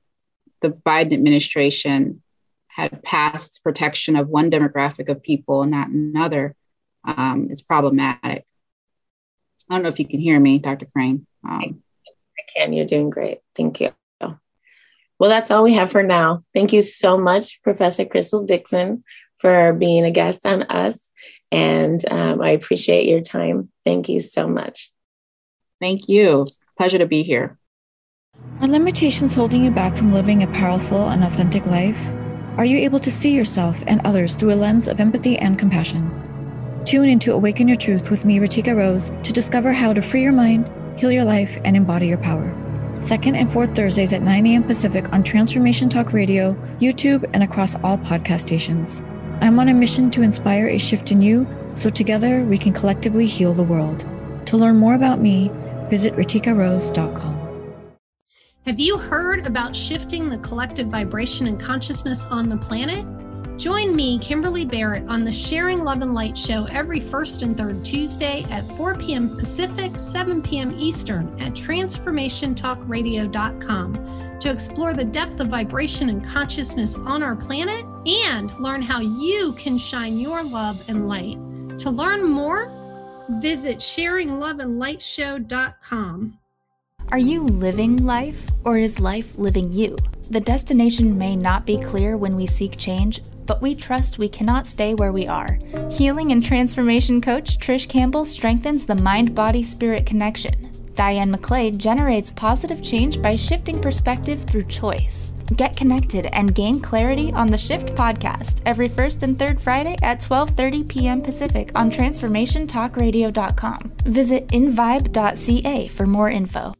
[0.61, 2.21] the Biden administration
[2.67, 6.55] had passed protection of one demographic of people and not another
[7.03, 8.45] um, is problematic.
[9.69, 10.85] I don't know if you can hear me, Dr.
[10.85, 11.25] Crane.
[11.47, 11.81] Um,
[12.37, 12.73] I can.
[12.73, 13.39] You're doing great.
[13.55, 13.91] Thank you.
[15.21, 16.43] Well, that's all we have for now.
[16.51, 19.03] Thank you so much, Professor Crystal Dixon,
[19.38, 21.12] for being a guest on us.
[21.51, 23.69] And um, I appreciate your time.
[23.84, 24.91] Thank you so much.
[25.79, 26.47] Thank you.
[26.75, 27.60] Pleasure to be here.
[28.62, 32.03] Are limitations holding you back from living a powerful and authentic life?
[32.57, 36.10] Are you able to see yourself and others through a lens of empathy and compassion?
[36.84, 40.23] Tune in to Awaken Your Truth with me, Ratika Rose, to discover how to free
[40.23, 42.61] your mind, heal your life, and embody your power.
[43.01, 44.63] Second and fourth Thursdays at 9 a.m.
[44.63, 49.01] Pacific on Transformation Talk Radio, YouTube, and across all podcast stations.
[49.41, 53.25] I'm on a mission to inspire a shift in you so together we can collectively
[53.25, 54.05] heal the world.
[54.45, 55.51] To learn more about me,
[55.89, 57.31] visit ratikarose.com.
[58.67, 63.03] Have you heard about shifting the collective vibration and consciousness on the planet?
[63.62, 67.86] Join me, Kimberly Barrett, on the Sharing Love and Light show every first and third
[67.86, 69.38] Tuesday at 4 p.m.
[69.38, 70.76] Pacific, 7 p.m.
[70.80, 78.52] Eastern at transformationtalkradio.com to explore the depth of vibration and consciousness on our planet and
[78.60, 81.38] learn how you can shine your love and light.
[81.82, 82.71] To learn more,
[83.39, 86.39] visit sharingloveandlightshow.com.
[87.12, 89.97] Are you living life or is life living you?
[90.30, 94.65] The destination may not be clear when we seek change, but we trust we cannot
[94.65, 95.60] stay where we are.
[95.91, 100.71] Healing and transformation coach Trish Campbell strengthens the mind body spirit connection.
[100.95, 105.34] Diane McClade generates positive change by shifting perspective through choice.
[105.58, 110.21] Get connected and gain clarity on the Shift podcast every first and third Friday at
[110.21, 111.21] 12:30 p.m.
[111.21, 113.91] Pacific on transformationtalkradio.com.
[114.06, 116.74] Visit invibe.ca for more info.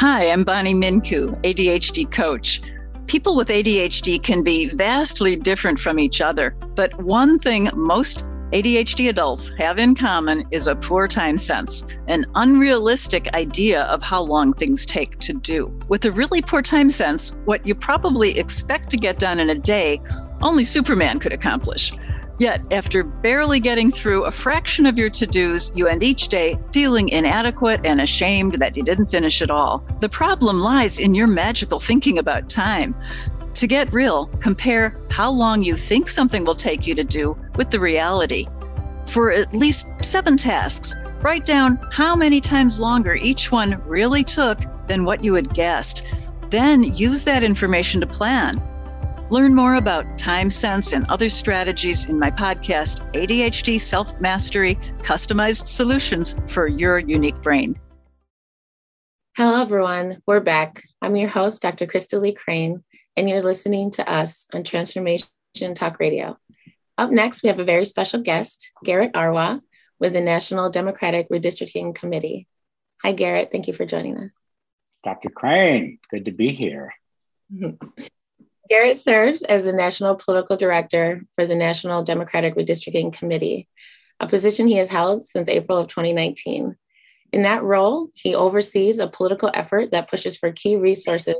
[0.00, 2.62] Hi, I'm Bonnie Mincu, ADHD coach.
[3.06, 9.10] People with ADHD can be vastly different from each other, but one thing most ADHD
[9.10, 14.54] adults have in common is a poor time sense, an unrealistic idea of how long
[14.54, 15.70] things take to do.
[15.90, 19.54] With a really poor time sense, what you probably expect to get done in a
[19.54, 20.00] day,
[20.40, 21.92] only Superman could accomplish.
[22.40, 26.58] Yet, after barely getting through a fraction of your to dos, you end each day
[26.72, 29.84] feeling inadequate and ashamed that you didn't finish it all.
[30.00, 32.94] The problem lies in your magical thinking about time.
[33.52, 37.70] To get real, compare how long you think something will take you to do with
[37.70, 38.46] the reality.
[39.04, 44.58] For at least seven tasks, write down how many times longer each one really took
[44.88, 46.06] than what you had guessed.
[46.48, 48.62] Then use that information to plan.
[49.30, 55.68] Learn more about time sense and other strategies in my podcast, ADHD Self Mastery Customized
[55.68, 57.78] Solutions for Your Unique Brain.
[59.36, 60.20] Hello, everyone.
[60.26, 60.82] We're back.
[61.00, 61.86] I'm your host, Dr.
[61.86, 62.82] Krista Lee Crane,
[63.16, 65.28] and you're listening to us on Transformation
[65.76, 66.36] Talk Radio.
[66.98, 69.60] Up next, we have a very special guest, Garrett Arwa,
[70.00, 72.48] with the National Democratic Redistricting Committee.
[73.04, 73.52] Hi, Garrett.
[73.52, 74.34] Thank you for joining us.
[75.04, 75.30] Dr.
[75.30, 76.92] Crane, good to be here.
[78.70, 83.66] Garrett serves as the National Political Director for the National Democratic Redistricting Committee,
[84.20, 86.76] a position he has held since April of 2019.
[87.32, 91.36] In that role, he oversees a political effort that pushes for key resources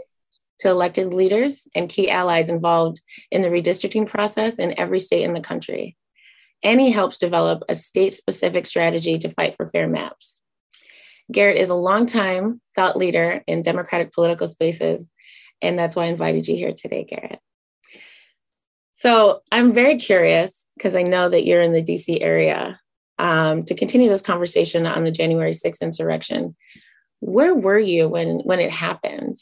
[0.59, 5.33] to elected leaders and key allies involved in the redistricting process in every state in
[5.33, 5.97] the country.
[6.63, 10.41] and he helps develop a state specific strategy to fight for fair maps.
[11.33, 15.09] Garrett is a longtime thought leader in Democratic political spaces,
[15.63, 17.41] and that's why I invited you here today, Garrett.
[18.95, 22.79] So I'm very curious because I know that you're in the DC area
[23.19, 26.57] um, to continue this conversation on the January 6th insurrection.
[27.21, 29.37] Where were you when when it happened?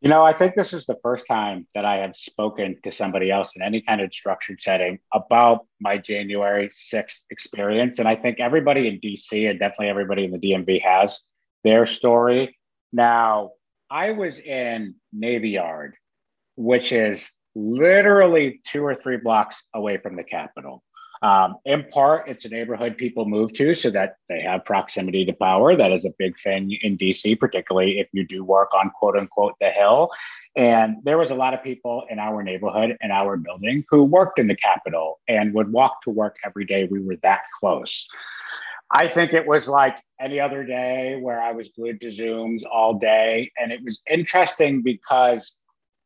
[0.00, 3.30] You know, I think this is the first time that I have spoken to somebody
[3.30, 7.98] else in any kind of structured setting about my January 6th experience.
[7.98, 11.22] And I think everybody in DC and definitely everybody in the DMV has
[11.62, 12.58] their story.
[12.92, 13.52] Now,
[13.94, 15.94] I was in Navy Yard,
[16.56, 20.82] which is literally two or three blocks away from the Capitol.
[21.22, 25.32] Um, in part, it's a neighborhood people move to so that they have proximity to
[25.32, 25.76] power.
[25.76, 29.54] That is a big thing in DC, particularly if you do work on quote unquote
[29.60, 30.10] the Hill.
[30.56, 34.40] And there was a lot of people in our neighborhood and our building who worked
[34.40, 36.88] in the Capitol and would walk to work every day.
[36.90, 38.08] We were that close.
[38.94, 42.94] I think it was like any other day where I was glued to Zooms all
[42.94, 43.50] day.
[43.58, 45.56] And it was interesting because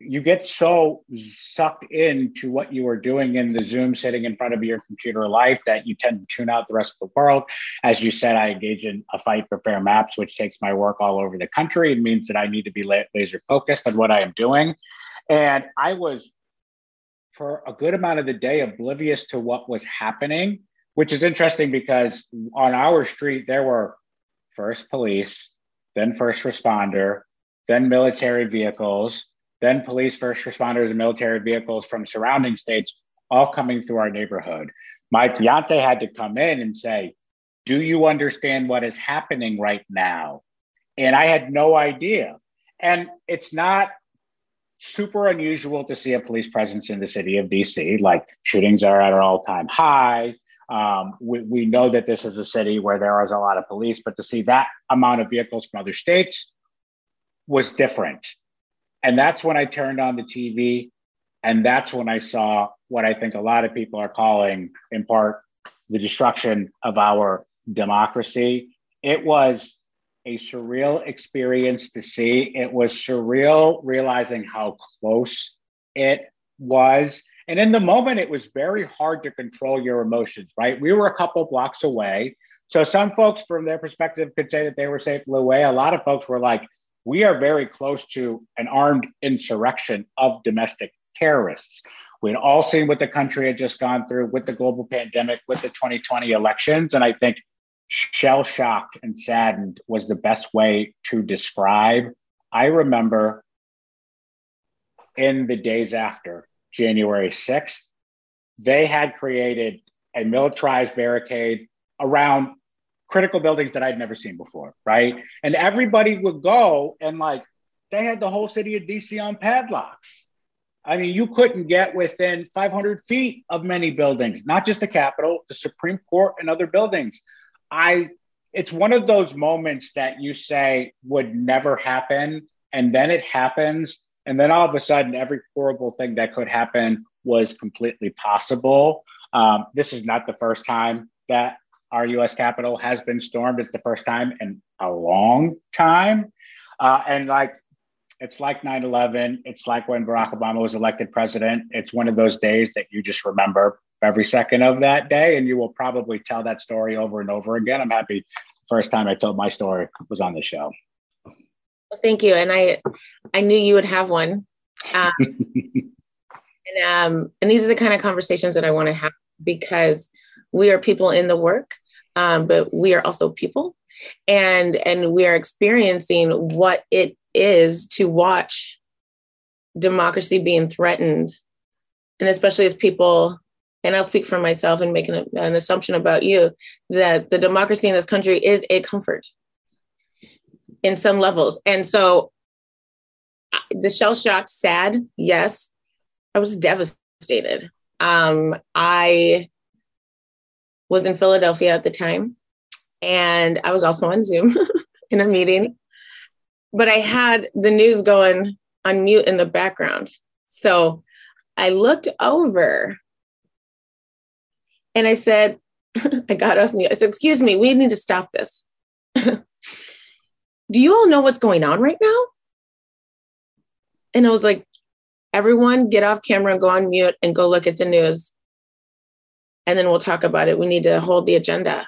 [0.01, 4.55] you get so sucked into what you are doing in the Zoom sitting in front
[4.55, 7.43] of your computer life that you tend to tune out the rest of the world.
[7.85, 10.99] As you said, I engage in a fight for fair maps, which takes my work
[10.99, 11.93] all over the country.
[11.93, 14.77] It means that I need to be laser focused on what I am doing.
[15.29, 16.33] And I was,
[17.33, 20.61] for a good amount of the day, oblivious to what was happening,
[20.99, 23.97] which is interesting because on our street, there were
[24.57, 25.51] first police,
[25.95, 27.21] then first responder,
[27.69, 29.31] then military vehicles
[29.61, 32.95] then police, first responders, and military vehicles from surrounding states
[33.31, 34.71] all coming through our neighborhood.
[35.11, 37.15] My fiance had to come in and say,
[37.67, 40.43] Do you understand what is happening right now?
[40.97, 42.37] And I had no idea.
[42.81, 43.91] And it's not
[44.79, 48.01] super unusual to see a police presence in the city of DC.
[48.01, 50.35] Like shootings are at an all time high.
[50.69, 53.67] Um, we, we know that this is a city where there is a lot of
[53.69, 56.53] police, but to see that amount of vehicles from other states
[57.47, 58.27] was different.
[59.03, 60.91] And that's when I turned on the TV.
[61.43, 65.05] And that's when I saw what I think a lot of people are calling, in
[65.05, 65.41] part,
[65.89, 68.77] the destruction of our democracy.
[69.03, 69.79] It was
[70.27, 72.53] a surreal experience to see.
[72.55, 75.57] It was surreal realizing how close
[75.95, 76.29] it
[76.59, 77.23] was.
[77.49, 80.79] And in the moment, it was very hard to control your emotions, right?
[80.79, 82.37] We were a couple blocks away.
[82.69, 85.65] So some folks, from their perspective, could say that they were safely away.
[85.65, 86.63] A lot of folks were like,
[87.07, 91.83] we are very close to an armed insurrection of domestic terrorists.
[92.21, 95.63] We'd all seen what the country had just gone through with the global pandemic, with
[95.63, 96.93] the 2020 elections.
[96.93, 97.39] And I think
[97.87, 102.11] shell shocked and saddened was the best way to describe.
[102.53, 103.43] I remember
[105.17, 107.83] in the days after January 6th,
[108.59, 109.81] they had created
[110.15, 111.69] a militarized barricade
[112.01, 112.55] around
[113.09, 115.17] critical buildings that I'd never seen before, right?
[115.43, 117.43] And everybody would go and like
[117.91, 120.27] they had the whole city of DC on padlocks.
[120.85, 125.41] I mean, you couldn't get within 500 feet of many buildings, not just the Capitol,
[125.49, 127.21] the Supreme Court, and other buildings.
[127.71, 128.11] I,
[128.53, 133.99] it's one of those moments that you say would never happen, and then it happens,
[134.29, 139.05] and then all of a sudden, every horrible thing that could happen was completely possible.
[139.33, 141.57] Um, this is not the first time that
[141.91, 142.35] our U.S.
[142.35, 143.59] Capitol has been stormed.
[143.59, 146.31] It's the first time in a long time,
[146.79, 147.55] uh, and like
[148.21, 149.39] it's like 9/11.
[149.47, 151.65] It's like when Barack Obama was elected president.
[151.71, 155.49] It's one of those days that you just remember every second of that day, and
[155.49, 157.81] you will probably tell that story over and over again.
[157.81, 158.27] I'm happy.
[158.69, 160.71] First time I told my story was on the show.
[161.91, 162.83] Well, thank you, and I
[163.33, 164.47] I knew you would have one.
[164.93, 169.13] Um, and um, and these are the kind of conversations that I want to have
[169.43, 170.11] because
[170.53, 171.75] we are people in the work,
[172.17, 173.75] um, but we are also people,
[174.27, 178.79] and and we are experiencing what it is to watch
[179.79, 181.31] democracy being threatened,
[182.21, 183.39] and especially as people.
[183.85, 186.51] And I'll speak for myself and make an, an assumption about you
[186.91, 189.29] that the democracy in this country is a comfort
[190.83, 191.61] in some levels.
[191.67, 192.33] And so
[193.71, 195.71] the shell shocked, sad, yes.
[196.35, 197.71] I was devastated.
[198.01, 199.49] Um, I
[200.89, 202.37] was in Philadelphia at the time.
[203.01, 204.57] And I was also on Zoom
[205.11, 205.77] in a meeting.
[206.73, 210.11] But I had the news going on mute in the background.
[210.49, 211.03] So
[211.57, 212.97] I looked over
[214.95, 215.59] and I said,
[216.29, 216.91] I got off mute.
[216.91, 218.65] I said, Excuse me, we need to stop this.
[220.71, 222.25] Do you all know what's going on right now?
[224.15, 224.65] And I was like,
[225.33, 228.33] Everyone get off camera and go on mute and go look at the news
[229.67, 230.59] and then we'll talk about it.
[230.59, 231.87] We need to hold the agenda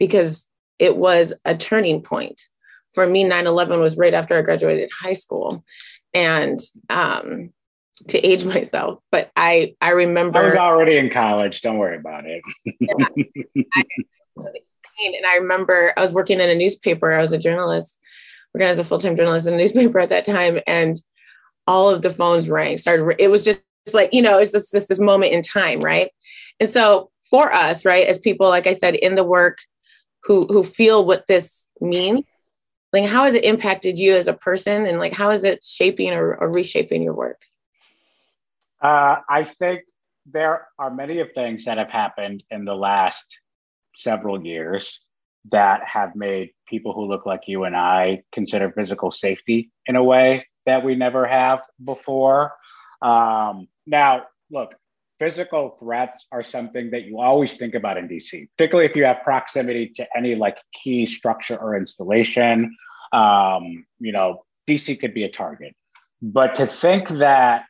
[0.00, 0.48] because
[0.80, 2.42] it was a turning point.
[2.94, 5.64] For me, 9 11 was right after I graduated high school.
[6.12, 6.58] And
[6.90, 7.52] um,
[8.08, 11.62] to age myself, but I I remember I was already in college.
[11.62, 12.42] Don't worry about it.
[12.80, 13.84] yeah, I,
[15.02, 17.12] and I remember I was working in a newspaper.
[17.12, 17.98] I was a journalist,
[18.52, 20.96] working as a full time journalist in a newspaper at that time, and
[21.66, 22.78] all of the phones rang.
[22.78, 23.16] Started.
[23.18, 26.10] It was just like you know, it's just, just this moment in time, right?
[26.60, 29.58] And so for us, right, as people, like I said, in the work,
[30.22, 32.24] who who feel what this means,
[32.92, 36.12] like how has it impacted you as a person, and like how is it shaping
[36.12, 37.42] or, or reshaping your work?
[38.80, 39.80] Uh, I think
[40.26, 43.38] there are many of things that have happened in the last
[43.96, 45.00] several years
[45.50, 50.02] that have made people who look like you and I consider physical safety in a
[50.02, 52.54] way that we never have before.
[53.02, 54.74] Um, now, look,
[55.18, 59.22] physical threats are something that you always think about in DC, particularly if you have
[59.22, 62.74] proximity to any like key structure or installation.
[63.12, 65.74] Um, you know, DC could be a target.
[66.22, 67.66] But to think that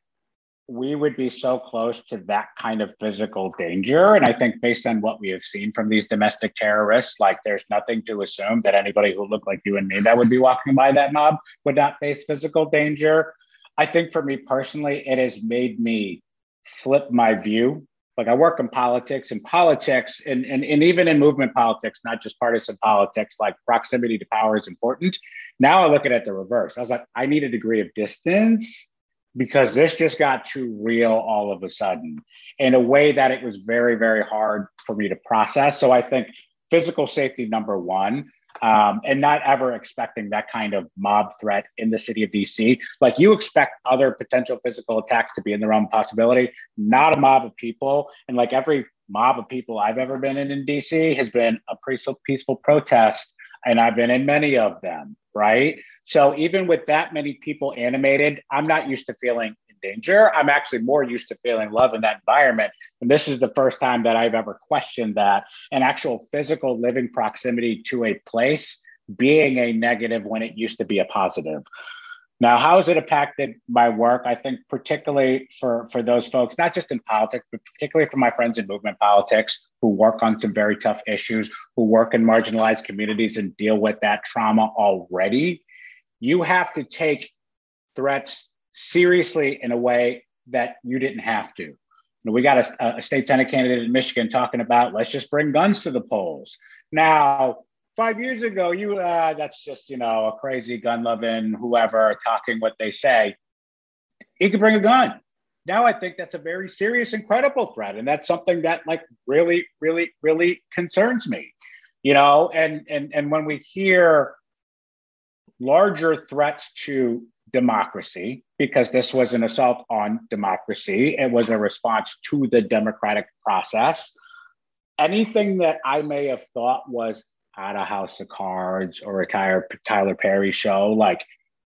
[0.66, 4.14] we would be so close to that kind of physical danger.
[4.14, 7.64] And I think based on what we have seen from these domestic terrorists, like there's
[7.68, 10.74] nothing to assume that anybody who looked like you and me that would be walking
[10.74, 13.34] by that mob would not face physical danger.
[13.76, 16.22] I think for me personally, it has made me
[16.66, 17.86] flip my view.
[18.16, 22.22] Like I work in politics and politics and, and, and even in movement politics, not
[22.22, 25.18] just partisan politics, like proximity to power is important.
[25.58, 26.78] Now I look at it the reverse.
[26.78, 28.88] I was like, I need a degree of distance
[29.36, 32.18] because this just got too real all of a sudden
[32.58, 35.78] in a way that it was very, very hard for me to process.
[35.78, 36.28] So I think
[36.70, 38.30] physical safety, number one,
[38.62, 42.78] um, and not ever expecting that kind of mob threat in the city of DC.
[43.00, 47.16] Like you expect other potential physical attacks to be in the realm of possibility, not
[47.16, 48.10] a mob of people.
[48.28, 51.76] And like every mob of people I've ever been in in DC has been a
[52.26, 53.34] peaceful protest,
[53.66, 55.78] and I've been in many of them, right?
[56.04, 60.32] So even with that many people animated, I'm not used to feeling in danger.
[60.34, 62.72] I'm actually more used to feeling love in that environment.
[63.00, 67.08] And this is the first time that I've ever questioned that an actual physical living
[67.08, 68.80] proximity to a place
[69.16, 71.62] being a negative when it used to be a positive.
[72.40, 74.24] Now, how has it impacted my work?
[74.26, 78.30] I think particularly for, for those folks, not just in politics, but particularly for my
[78.32, 82.84] friends in movement politics who work on some very tough issues, who work in marginalized
[82.84, 85.62] communities and deal with that trauma already
[86.20, 87.30] you have to take
[87.96, 91.62] threats seriously in a way that you didn't have to.
[91.62, 91.76] You
[92.24, 95.52] know, we got a, a state senate candidate in Michigan talking about let's just bring
[95.52, 96.58] guns to the polls.
[96.90, 97.58] Now,
[97.96, 102.60] five years ago, you uh, that's just you know a crazy gun loving whoever talking
[102.60, 103.36] what they say.
[104.38, 105.20] He could bring a gun.
[105.66, 109.02] Now I think that's a very serious and credible threat, and that's something that like
[109.26, 111.52] really, really, really concerns me.
[112.02, 114.34] You know, and and and when we hear
[115.60, 121.16] larger threats to democracy because this was an assault on democracy.
[121.16, 124.14] It was a response to the democratic process.
[124.98, 127.24] Anything that I may have thought was
[127.56, 131.24] at a House of Cards or a Tyler Perry show, like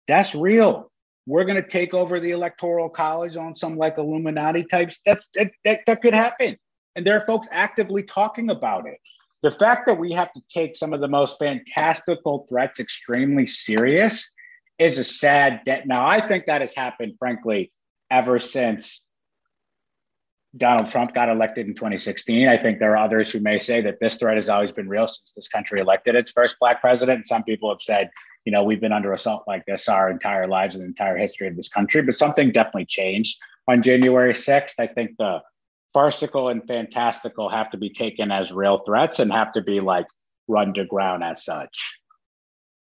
[0.08, 0.90] that's real.
[1.26, 4.98] We're going to take over the electoral college on some like Illuminati types.
[5.04, 6.56] That's that, that, that could happen.
[6.94, 8.98] And there are folks actively talking about it
[9.46, 14.28] the fact that we have to take some of the most fantastical threats extremely serious
[14.76, 15.86] is a sad debt.
[15.86, 17.70] Now, I think that has happened, frankly,
[18.10, 19.06] ever since
[20.56, 22.48] Donald Trump got elected in 2016.
[22.48, 25.06] I think there are others who may say that this threat has always been real
[25.06, 27.28] since this country elected its first black president.
[27.28, 28.10] Some people have said,
[28.44, 31.46] you know, we've been under assault like this our entire lives and the entire history
[31.46, 32.02] of this country.
[32.02, 33.38] But something definitely changed
[33.68, 34.74] on January 6th.
[34.80, 35.40] I think the
[35.92, 40.06] farcical and fantastical have to be taken as real threats and have to be like
[40.48, 42.00] run to ground as such.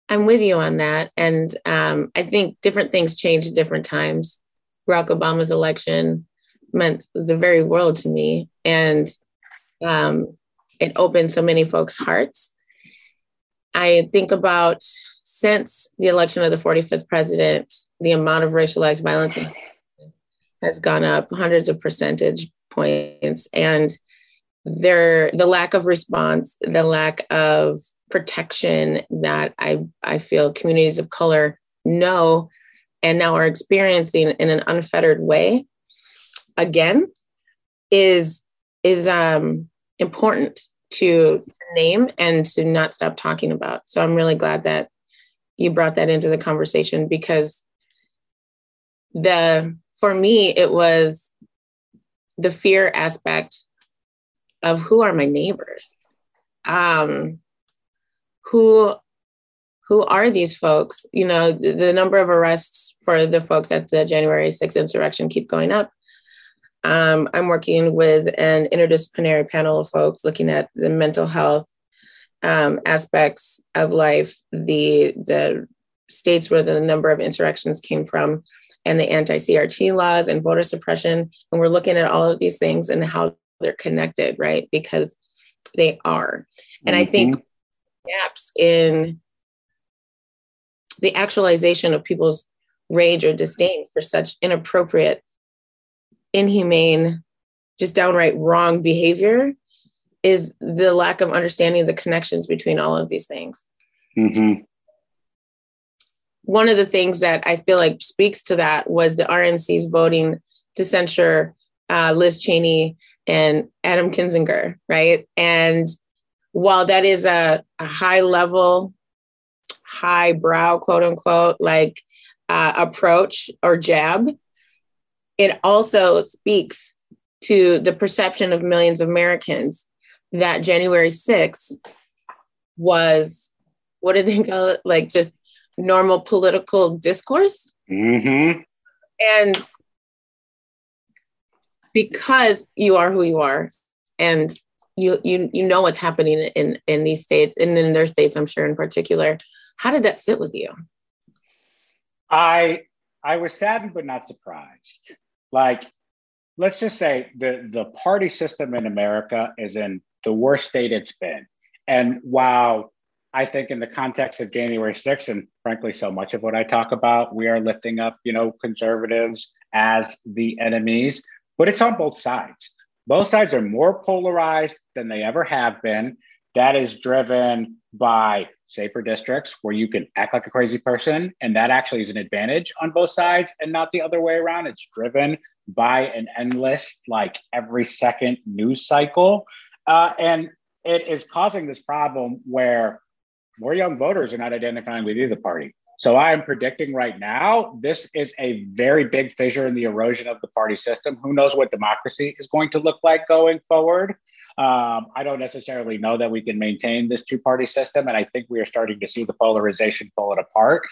[0.09, 1.11] I'm with you on that.
[1.15, 4.41] And um, I think different things change at different times.
[4.89, 6.25] Barack Obama's election
[6.73, 8.49] meant the very world to me.
[8.65, 9.07] And
[9.85, 10.37] um,
[10.79, 12.51] it opened so many folks' hearts.
[13.73, 14.81] I think about
[15.23, 19.37] since the election of the 45th president, the amount of racialized violence
[20.61, 23.91] has gone up hundreds of percentage points and
[24.65, 31.09] there the lack of response the lack of protection that i i feel communities of
[31.09, 32.49] color know
[33.01, 35.65] and now are experiencing in an unfettered way
[36.57, 37.07] again
[37.91, 38.41] is
[38.83, 40.59] is um important
[40.91, 43.81] to, to name and to not stop talking about.
[43.85, 44.89] So i'm really glad that
[45.57, 47.63] you brought that into the conversation because
[49.13, 51.28] the for me it was
[52.39, 53.65] the fear aspect
[54.63, 55.95] of who are my neighbors?
[56.65, 57.39] Um,
[58.45, 58.95] who
[59.87, 61.05] who are these folks?
[61.11, 65.29] You know, the, the number of arrests for the folks at the January 6th insurrection
[65.29, 65.91] keep going up.
[66.83, 71.67] Um, I'm working with an interdisciplinary panel of folks looking at the mental health
[72.43, 75.67] um, aspects of life, the the
[76.09, 78.43] states where the number of insurrections came from,
[78.85, 81.31] and the anti-CRT laws and voter suppression.
[81.51, 84.67] And we're looking at all of these things and how they're connected, right?
[84.71, 85.17] Because
[85.75, 86.47] they are.
[86.85, 87.01] And mm-hmm.
[87.01, 88.09] I think mm-hmm.
[88.09, 89.19] gaps in
[90.99, 92.45] the actualization of people's
[92.89, 95.23] rage or disdain for such inappropriate,
[96.33, 97.23] inhumane,
[97.77, 99.53] just downright wrong behavior
[100.21, 103.65] is the lack of understanding the connections between all of these things.
[104.17, 104.63] Mm-hmm.
[106.49, 110.39] One of the things that I feel like speaks to that was the RNC's voting
[110.77, 111.53] to censure
[111.91, 112.97] uh, Liz Cheney
[113.27, 115.29] and Adam Kinzinger, right?
[115.37, 115.87] And
[116.51, 118.95] while that is a, a high level,
[119.83, 122.01] high brow, quote unquote, like
[122.49, 124.35] uh, approach or jab,
[125.37, 126.95] it also speaks
[127.41, 129.85] to the perception of millions of Americans
[130.31, 131.73] that January 6th
[132.75, 133.51] was,
[133.99, 134.81] what did they call it?
[134.83, 135.38] Like just
[135.79, 137.71] normal political discourse.
[137.89, 138.61] Mm-hmm.
[139.19, 139.69] And
[141.93, 143.71] because you are who you are
[144.17, 144.53] and
[144.95, 148.45] you you you know what's happening in in these states and in their states i'm
[148.45, 149.37] sure in particular
[149.77, 150.69] how did that sit with you
[152.29, 152.81] i
[153.23, 155.15] i was saddened but not surprised
[155.51, 155.83] like
[156.57, 161.15] let's just say the the party system in america is in the worst state it's
[161.15, 161.47] been
[161.87, 162.93] and while
[163.33, 166.63] i think in the context of january 6th and frankly so much of what i
[166.63, 171.21] talk about we are lifting up you know conservatives as the enemies
[171.59, 172.73] but it's on both sides.
[173.05, 176.17] Both sides are more polarized than they ever have been.
[176.55, 181.33] That is driven by safer districts where you can act like a crazy person.
[181.41, 184.67] And that actually is an advantage on both sides and not the other way around.
[184.67, 189.45] It's driven by an endless, like every second news cycle.
[189.85, 190.49] Uh, and
[190.85, 193.01] it is causing this problem where
[193.59, 195.75] more young voters are not identifying with either party.
[195.99, 200.29] So I am predicting right now this is a very big fissure in the erosion
[200.29, 201.17] of the party system.
[201.21, 204.15] Who knows what democracy is going to look like going forward?
[204.57, 208.07] Um, I don't necessarily know that we can maintain this two party system.
[208.07, 210.83] And I think we are starting to see the polarization pull it apart.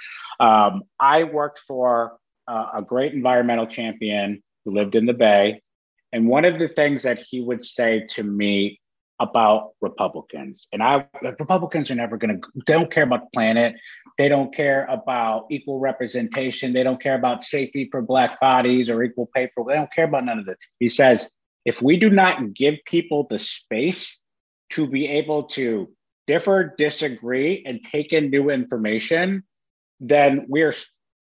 [0.42, 5.62] Um, I worked for uh, a great environmental champion who lived in the Bay.
[6.12, 8.80] And one of the things that he would say to me
[9.20, 10.68] about Republicans.
[10.72, 11.06] And I
[11.40, 13.76] Republicans are never going to they don't care about the planet.
[14.18, 16.74] They don't care about equal representation.
[16.74, 20.06] They don't care about safety for black bodies or equal pay for they don't care
[20.06, 20.58] about none of this.
[20.80, 21.30] He says
[21.66, 24.22] if we do not give people the space
[24.72, 25.90] to be able to
[26.28, 29.44] differ, disagree, and take in new information,
[30.00, 30.74] then we're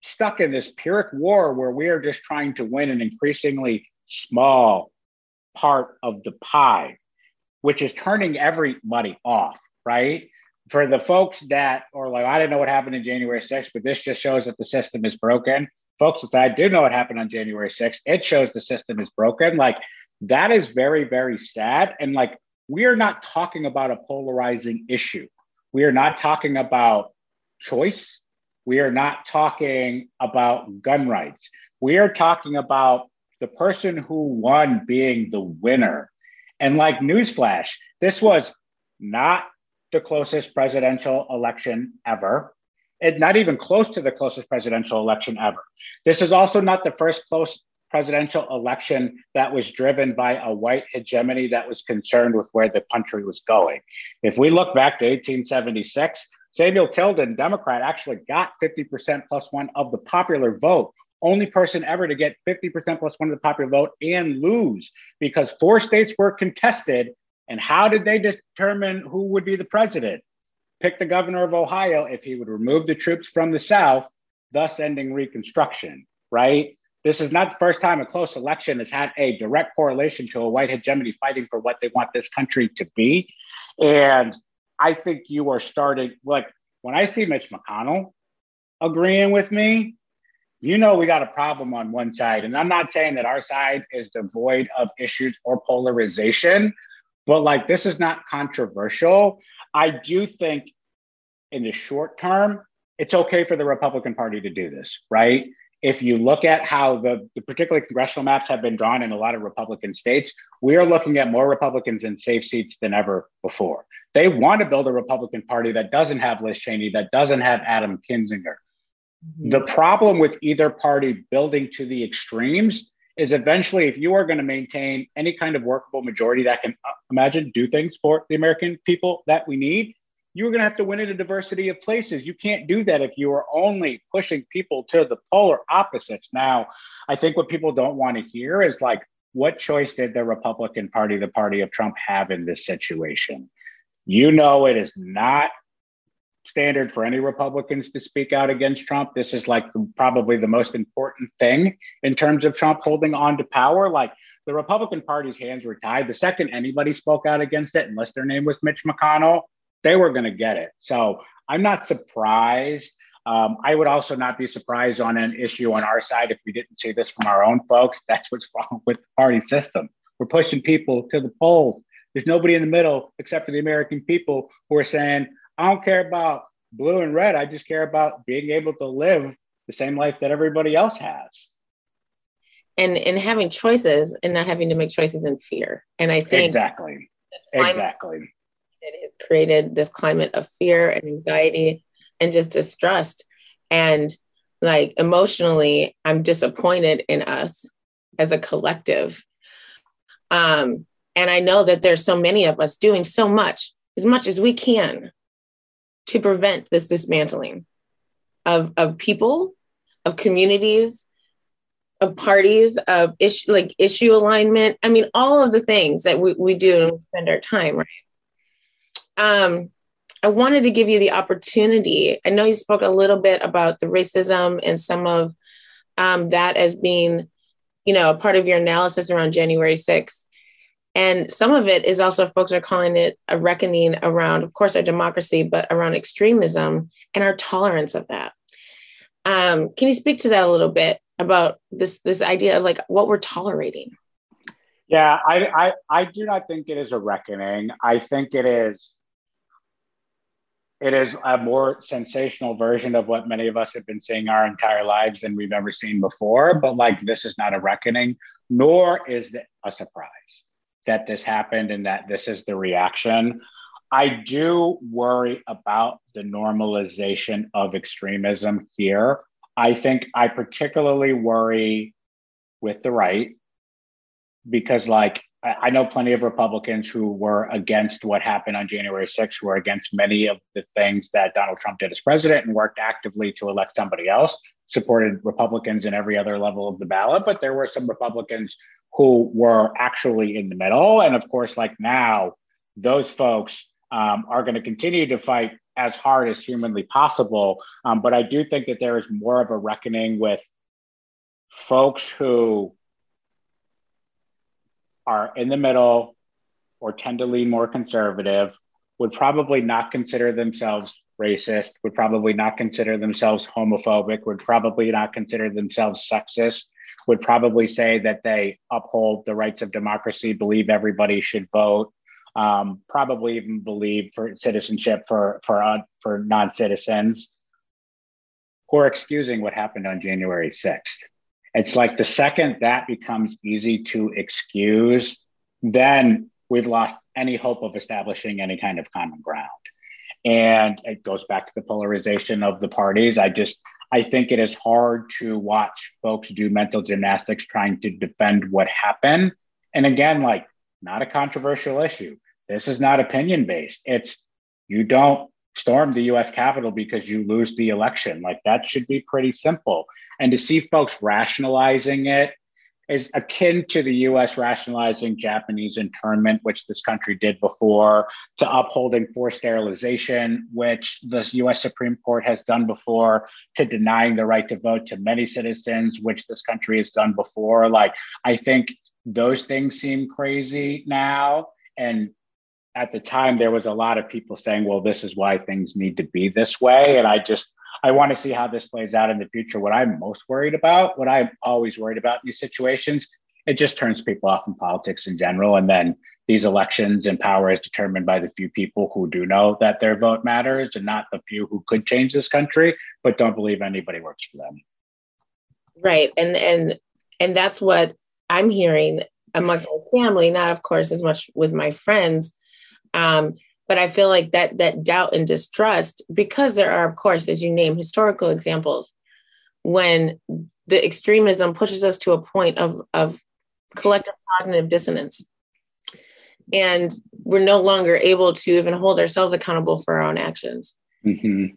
[0.02, 4.90] stuck in this Pyrrhic war where we are just trying to win an increasingly small
[5.54, 6.98] part of the pie
[7.60, 10.28] which is turning everybody off, right?
[10.70, 13.84] For the folks that are like, I didn't know what happened in January 6th, but
[13.84, 15.68] this just shows that the system is broken.
[15.98, 19.10] Folks that I do know what happened on January 6th, it shows the system is
[19.10, 19.56] broken.
[19.56, 19.76] Like
[20.22, 21.94] that is very, very sad.
[22.00, 22.38] And like
[22.68, 25.28] we are not talking about a polarizing issue.
[25.72, 27.12] We are not talking about
[27.60, 28.20] choice.
[28.64, 31.50] We are not talking about gun rights.
[31.80, 33.08] We are talking about
[33.40, 36.10] the person who won being the winner
[36.60, 38.54] and like newsflash, this was
[39.00, 39.46] not
[39.92, 42.54] the closest presidential election ever.
[43.00, 45.62] It not even close to the closest presidential election ever.
[46.04, 50.84] This is also not the first close presidential election that was driven by a white
[50.92, 53.80] hegemony that was concerned with where the country was going.
[54.22, 59.92] If we look back to 1876, Samuel Tilden, Democrat, actually got 50% plus one of
[59.92, 63.90] the popular vote only person ever to get 50% plus one of the popular vote
[64.02, 67.10] and lose because four states were contested.
[67.48, 70.22] And how did they determine who would be the president?
[70.80, 74.06] Pick the governor of Ohio if he would remove the troops from the South,
[74.52, 76.76] thus ending Reconstruction, right?
[77.04, 80.40] This is not the first time a close election has had a direct correlation to
[80.40, 83.28] a white hegemony fighting for what they want this country to be.
[83.80, 84.34] And
[84.78, 86.48] I think you are starting, like,
[86.82, 88.12] when I see Mitch McConnell
[88.80, 89.95] agreeing with me,
[90.66, 92.44] you know we got a problem on one side.
[92.44, 96.74] And I'm not saying that our side is devoid of issues or polarization,
[97.26, 99.38] but like this is not controversial.
[99.72, 100.72] I do think
[101.52, 102.62] in the short term,
[102.98, 105.46] it's okay for the Republican Party to do this, right?
[105.82, 109.16] if you look at how the, the particular congressional maps have been drawn in a
[109.16, 113.28] lot of Republican states, we are looking at more Republicans in safe seats than ever
[113.42, 113.84] before.
[114.14, 117.60] They want to build a Republican Party that doesn't have Liz Cheney, that doesn't have
[117.64, 118.56] Adam Kinzinger.
[119.26, 119.50] Mm-hmm.
[119.50, 124.38] The problem with either party building to the extremes is eventually, if you are going
[124.38, 128.34] to maintain any kind of workable majority that can uh, imagine do things for the
[128.34, 129.94] American people that we need,
[130.34, 132.26] you're going to have to win in a diversity of places.
[132.26, 136.28] You can't do that if you are only pushing people to the polar opposites.
[136.32, 136.66] Now,
[137.08, 139.00] I think what people don't want to hear is like,
[139.32, 143.48] what choice did the Republican Party, the party of Trump, have in this situation?
[144.04, 145.50] You know, it is not
[146.46, 149.10] standard for any Republicans to speak out against Trump.
[149.14, 149.66] This is like
[149.96, 153.88] probably the most important thing in terms of Trump holding on to power.
[153.88, 154.12] Like
[154.46, 156.08] the Republican Party's hands were tied.
[156.08, 159.42] The second anybody spoke out against it, unless their name was Mitch McConnell,
[159.82, 160.70] they were going to get it.
[160.78, 162.92] So I'm not surprised.
[163.26, 166.52] Um, I would also not be surprised on an issue on our side if we
[166.52, 168.00] didn't see this from our own folks.
[168.08, 169.88] That's what's wrong with the party system.
[170.18, 171.82] We're pushing people to the poles.
[172.14, 175.26] There's nobody in the middle except for the American people who are saying,
[175.58, 177.34] I don't care about blue and red.
[177.34, 179.34] I just care about being able to live
[179.66, 181.50] the same life that everybody else has.
[182.78, 185.84] And and having choices and not having to make choices in fear.
[185.98, 187.10] And I think exactly.
[187.52, 188.34] Exactly
[188.86, 191.84] it has created this climate of fear and anxiety
[192.20, 193.24] and just distrust.
[193.70, 194.10] And
[194.62, 197.68] like emotionally, I'm disappointed in us
[198.18, 199.22] as a collective.
[200.30, 204.26] Um, and I know that there's so many of us doing so much, as much
[204.26, 205.10] as we can,
[206.06, 207.66] to prevent this dismantling
[208.44, 209.54] of, of people,
[210.04, 211.04] of communities,
[212.00, 214.78] of parties, of issue like issue alignment.
[214.82, 217.76] I mean, all of the things that we, we do and we spend our time,
[217.76, 217.86] right?
[219.16, 219.70] Um,
[220.22, 222.20] I wanted to give you the opportunity.
[222.24, 225.34] I know you spoke a little bit about the racism and some of
[225.96, 227.28] um, that as being,
[227.84, 230.25] you know, a part of your analysis around January 6th.
[230.96, 234.74] And some of it is also folks are calling it a reckoning around, of course,
[234.74, 238.32] our democracy, but around extremism and our tolerance of that.
[239.26, 242.80] Um, can you speak to that a little bit about this this idea of like
[242.88, 243.90] what we're tolerating?
[244.88, 247.68] Yeah, I, I I do not think it is a reckoning.
[247.82, 248.94] I think it is
[250.80, 254.46] it is a more sensational version of what many of us have been seeing our
[254.46, 256.58] entire lives than we've ever seen before.
[256.58, 258.16] But like, this is not a reckoning,
[258.48, 260.44] nor is it a surprise
[260.86, 263.40] that this happened and that this is the reaction.
[263.92, 269.20] I do worry about the normalization of extremism here.
[269.56, 271.94] I think I particularly worry
[272.60, 273.36] with the right
[274.48, 279.36] because, like, I know plenty of Republicans who were against what happened on January 6th,
[279.40, 282.78] who were against many of the things that Donald Trump did as president and worked
[282.80, 287.24] actively to elect somebody else, supported Republicans in every other level of the ballot.
[287.24, 288.56] But there were some Republicans
[288.94, 291.00] who were actually in the middle.
[291.00, 292.32] And of course, like now,
[292.76, 297.62] those folks um, are going to continue to fight as hard as humanly possible.
[297.84, 300.42] Um, but I do think that there is more of a reckoning with
[301.50, 302.74] folks who
[305.06, 306.16] are in the middle
[306.80, 308.56] or tend to lean more conservative
[308.98, 315.12] would probably not consider themselves racist, would probably not consider themselves homophobic, would probably not
[315.12, 316.66] consider themselves sexist,
[317.06, 321.92] would probably say that they uphold the rights of democracy, believe everybody should vote,
[322.34, 327.34] um, probably even believe for citizenship for for uh, for non citizens,
[328.68, 331.02] who are excusing what happened on January sixth.
[331.56, 335.24] It's like the second that becomes easy to excuse,
[335.62, 339.48] then we've lost any hope of establishing any kind of common ground.
[340.22, 343.16] And it goes back to the polarization of the parties.
[343.16, 343.58] I just,
[343.90, 348.68] I think it is hard to watch folks do mental gymnastics trying to defend what
[348.68, 349.32] happened.
[349.74, 350.46] And again, like,
[350.82, 352.18] not a controversial issue.
[352.50, 353.80] This is not opinion based.
[353.86, 354.22] It's
[354.68, 358.22] you don't storm the US Capitol because you lose the election.
[358.22, 359.86] Like, that should be pretty simple.
[360.20, 362.32] And to see folks rationalizing it
[362.88, 368.06] is akin to the US rationalizing Japanese internment, which this country did before,
[368.38, 374.26] to upholding forced sterilization, which the US Supreme Court has done before, to denying the
[374.26, 377.68] right to vote to many citizens, which this country has done before.
[377.68, 377.94] Like,
[378.24, 378.72] I think
[379.04, 381.48] those things seem crazy now.
[381.76, 382.10] And
[382.76, 385.74] at the time, there was a lot of people saying, well, this is why things
[385.76, 386.84] need to be this way.
[386.86, 387.52] And I just,
[387.82, 389.58] I want to see how this plays out in the future.
[389.58, 393.08] What I'm most worried about, what I'm always worried about in these situations,
[393.46, 395.56] it just turns people off in politics in general.
[395.56, 395.96] And then
[396.28, 399.96] these elections and power is determined by the few people who do know that their
[399.96, 404.00] vote matters and not the few who could change this country, but don't believe anybody
[404.00, 404.60] works for them.
[405.82, 406.12] Right.
[406.16, 406.78] And and
[407.20, 407.96] and that's what
[408.28, 409.00] I'm hearing
[409.34, 412.36] amongst my family, not of course as much with my friends.
[412.96, 413.34] Um,
[413.68, 417.42] but I feel like that that doubt and distrust, because there are, of course, as
[417.42, 418.94] you name, historical examples,
[419.62, 420.18] when
[420.66, 423.20] the extremism pushes us to a point of of
[423.74, 425.26] collective cognitive dissonance.
[426.52, 426.92] And
[427.24, 430.74] we're no longer able to even hold ourselves accountable for our own actions.
[431.04, 431.54] Mm-hmm.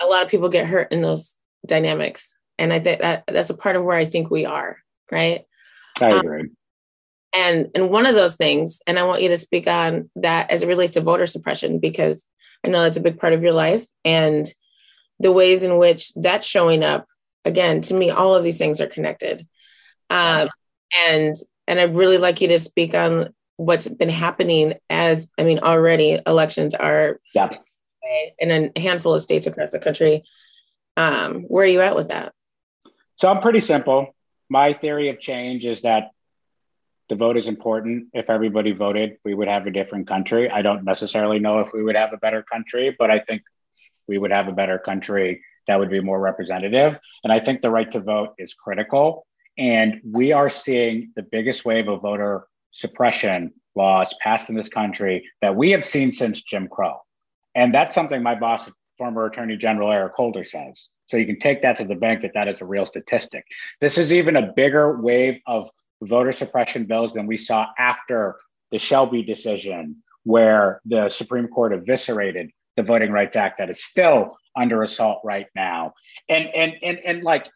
[0.00, 2.36] A lot of people get hurt in those dynamics.
[2.58, 4.78] And I think that that's a part of where I think we are,
[5.12, 5.44] right?
[6.00, 6.40] I agree.
[6.40, 6.55] Um,
[7.36, 10.62] and and one of those things, and I want you to speak on that as
[10.62, 12.26] it relates to voter suppression, because
[12.64, 14.50] I know that's a big part of your life and
[15.20, 17.06] the ways in which that's showing up.
[17.44, 19.46] Again, to me, all of these things are connected.
[20.10, 20.48] Um,
[21.08, 21.36] and
[21.68, 26.18] and I'd really like you to speak on what's been happening as I mean, already
[26.26, 27.50] elections are yeah.
[28.38, 30.24] in a handful of states across the country.
[30.96, 32.32] Um, where are you at with that?
[33.16, 34.14] So I'm pretty simple.
[34.48, 36.10] My theory of change is that
[37.08, 38.08] the vote is important.
[38.12, 40.50] If everybody voted, we would have a different country.
[40.50, 43.42] I don't necessarily know if we would have a better country, but I think
[44.08, 46.98] we would have a better country that would be more representative.
[47.24, 49.26] And I think the right to vote is critical.
[49.58, 55.28] And we are seeing the biggest wave of voter suppression laws passed in this country
[55.42, 57.00] that we have seen since Jim Crow.
[57.54, 60.88] And that's something my boss, former Attorney General Eric Holder, says.
[61.06, 63.44] So you can take that to the bank that that is a real statistic.
[63.80, 65.70] This is even a bigger wave of
[66.02, 68.36] voter suppression bills than we saw after
[68.70, 74.36] the Shelby decision, where the Supreme Court eviscerated the Voting Rights Act that is still
[74.56, 75.94] under assault right now.
[76.28, 77.48] And and and and like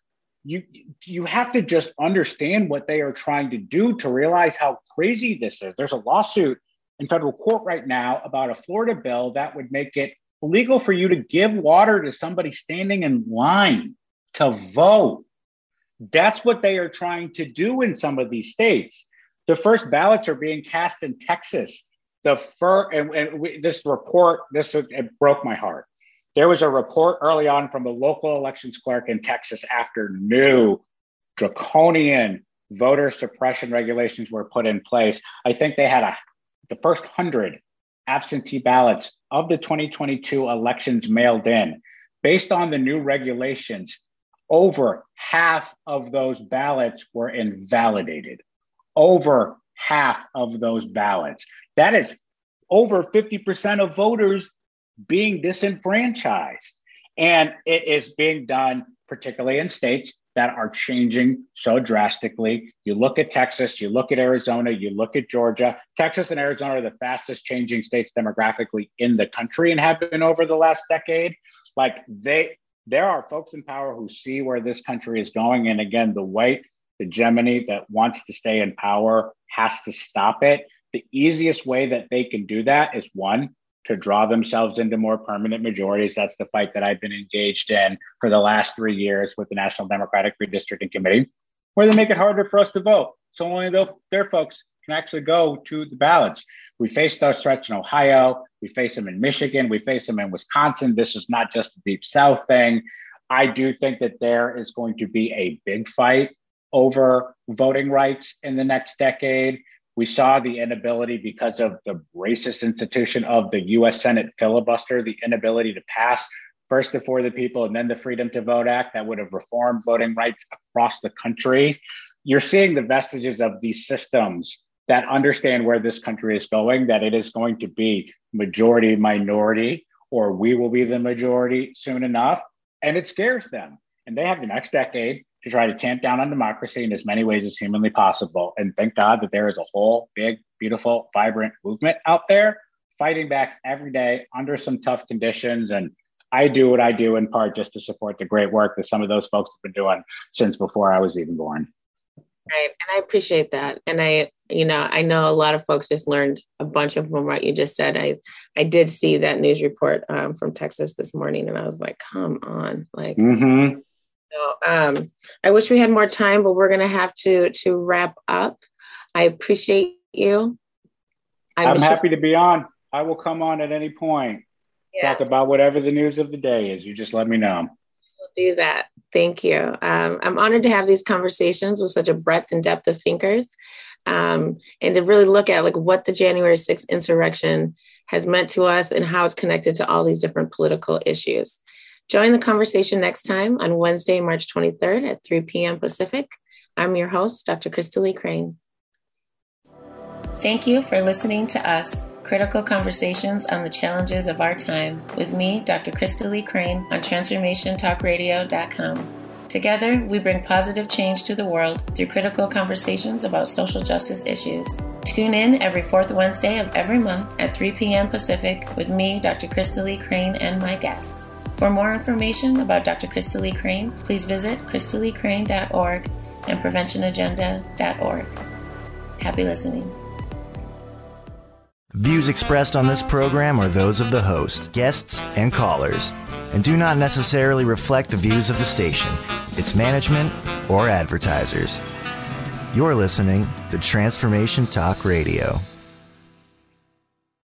[0.45, 0.63] you
[1.05, 5.35] you have to just understand what they are trying to do to realize how crazy
[5.35, 5.75] this is.
[5.77, 6.59] There's a lawsuit
[6.99, 10.93] in federal court right now about a Florida bill that would make it illegal for
[10.93, 13.95] you to give water to somebody standing in line
[14.35, 15.25] to vote.
[16.13, 19.09] That's what they are trying to do in some of these states.
[19.47, 21.89] The first ballots are being cast in Texas.
[22.25, 25.87] The first, and, and we, this report, this it broke my heart.
[26.37, 30.79] There was a report early on from a local elections clerk in Texas after new
[31.37, 35.21] draconian voter suppression regulations were put in place.
[35.45, 36.17] I think they had a
[36.69, 37.59] the first hundred
[38.07, 41.83] absentee ballots of the 2022 elections mailed in.
[42.23, 44.01] Based on the new regulations,
[44.51, 48.43] over half of those ballots were invalidated.
[48.97, 51.47] Over half of those ballots.
[51.77, 52.19] That is
[52.69, 54.53] over 50% of voters
[55.09, 56.75] being disenfranchised.
[57.17, 62.73] And it is being done, particularly in states that are changing so drastically.
[62.85, 65.77] You look at Texas, you look at Arizona, you look at Georgia.
[65.97, 70.23] Texas and Arizona are the fastest changing states demographically in the country and have been
[70.23, 71.35] over the last decade.
[71.77, 72.59] Like they,
[72.91, 75.69] there are folks in power who see where this country is going.
[75.69, 76.65] And again, the white
[76.99, 80.67] hegemony that wants to stay in power has to stop it.
[80.93, 83.55] The easiest way that they can do that is one,
[83.87, 86.15] to draw themselves into more permanent majorities.
[86.15, 89.55] That's the fight that I've been engaged in for the last three years with the
[89.55, 91.31] National Democratic Redistricting Committee,
[91.75, 93.15] where they make it harder for us to vote.
[93.33, 93.71] So only
[94.11, 96.45] their folks can actually go to the ballots.
[96.79, 98.45] We face those threats in Ohio.
[98.63, 99.69] We face them in Michigan.
[99.69, 100.95] We face them in Wisconsin.
[100.95, 102.83] This is not just a deep South thing.
[103.29, 106.31] I do think that there is going to be a big fight
[106.73, 109.61] over voting rights in the next decade.
[109.97, 115.19] We saw the inability because of the racist institution of the US Senate filibuster, the
[115.25, 116.27] inability to pass
[116.69, 119.33] first the For the People and then the Freedom to Vote Act that would have
[119.33, 121.81] reformed voting rights across the country.
[122.25, 127.05] You're seeing the vestiges of these systems that understand where this country is going, that
[127.05, 132.41] it is going to be majority minority, or we will be the majority soon enough.
[132.83, 133.79] And it scares them.
[134.09, 137.07] And they have the next decade to try to tamp down on democracy in as
[137.07, 138.53] many ways as humanly possible.
[138.57, 142.59] And thank God that there is a whole big, beautiful, vibrant movement out there
[142.99, 145.71] fighting back every day under some tough conditions.
[145.71, 145.93] And
[146.33, 149.03] I do what I do in part just to support the great work that some
[149.03, 151.69] of those folks have been doing since before I was even born.
[152.49, 152.71] Right.
[152.71, 153.81] And I appreciate that.
[153.87, 157.09] And I, you know, I know a lot of folks just learned a bunch of
[157.09, 157.97] from what you just said.
[157.97, 158.17] I,
[158.57, 162.01] I did see that news report um, from Texas this morning and I was like,
[162.13, 163.79] come on, like, mm-hmm
[164.33, 165.07] so, um,
[165.43, 168.59] I wish we had more time, but we're going to have to to wrap up.
[169.15, 170.59] I appreciate you.
[171.57, 172.67] I'm, I'm happy to be on.
[172.93, 174.45] I will come on at any point.
[174.95, 175.15] Yeah.
[175.15, 176.87] Talk about whatever the news of the day is.
[176.87, 177.69] You just let me know.
[178.21, 178.87] We'll do that.
[179.13, 179.59] Thank you.
[179.59, 183.57] Um, I'm honored to have these conversations with such a breadth and depth of thinkers,
[184.07, 187.75] um, and to really look at like what the January 6th insurrection
[188.07, 191.61] has meant to us and how it's connected to all these different political issues
[192.11, 195.79] Join the conversation next time on Wednesday, March 23rd at 3 p.m.
[195.79, 196.29] Pacific.
[196.77, 197.71] I'm your host, Dr.
[197.71, 198.57] Krista Lee Crane.
[200.39, 205.33] Thank you for listening to us, Critical Conversations on the Challenges of Our Time, with
[205.33, 205.91] me, Dr.
[205.91, 209.07] Krista Lee Crane, on TransformationTalkRadio.com.
[209.49, 214.69] Together, we bring positive change to the world through critical conversations about social justice issues.
[215.05, 218.09] Tune in every fourth Wednesday of every month at 3 p.m.
[218.09, 219.49] Pacific with me, Dr.
[219.49, 221.27] Krista Lee Crane, and my guests.
[221.57, 223.09] For more information about Dr.
[223.09, 226.09] Krista Lee Crane, please visit kristaleecrane.org
[226.47, 228.27] and preventionagenda.org.
[229.21, 230.00] Happy listening.
[231.95, 236.13] Views expressed on this program are those of the host, guests, and callers,
[236.53, 239.11] and do not necessarily reflect the views of the station,
[239.59, 240.33] its management,
[240.71, 241.85] or advertisers.
[242.77, 245.59] You're listening to Transformation Talk Radio.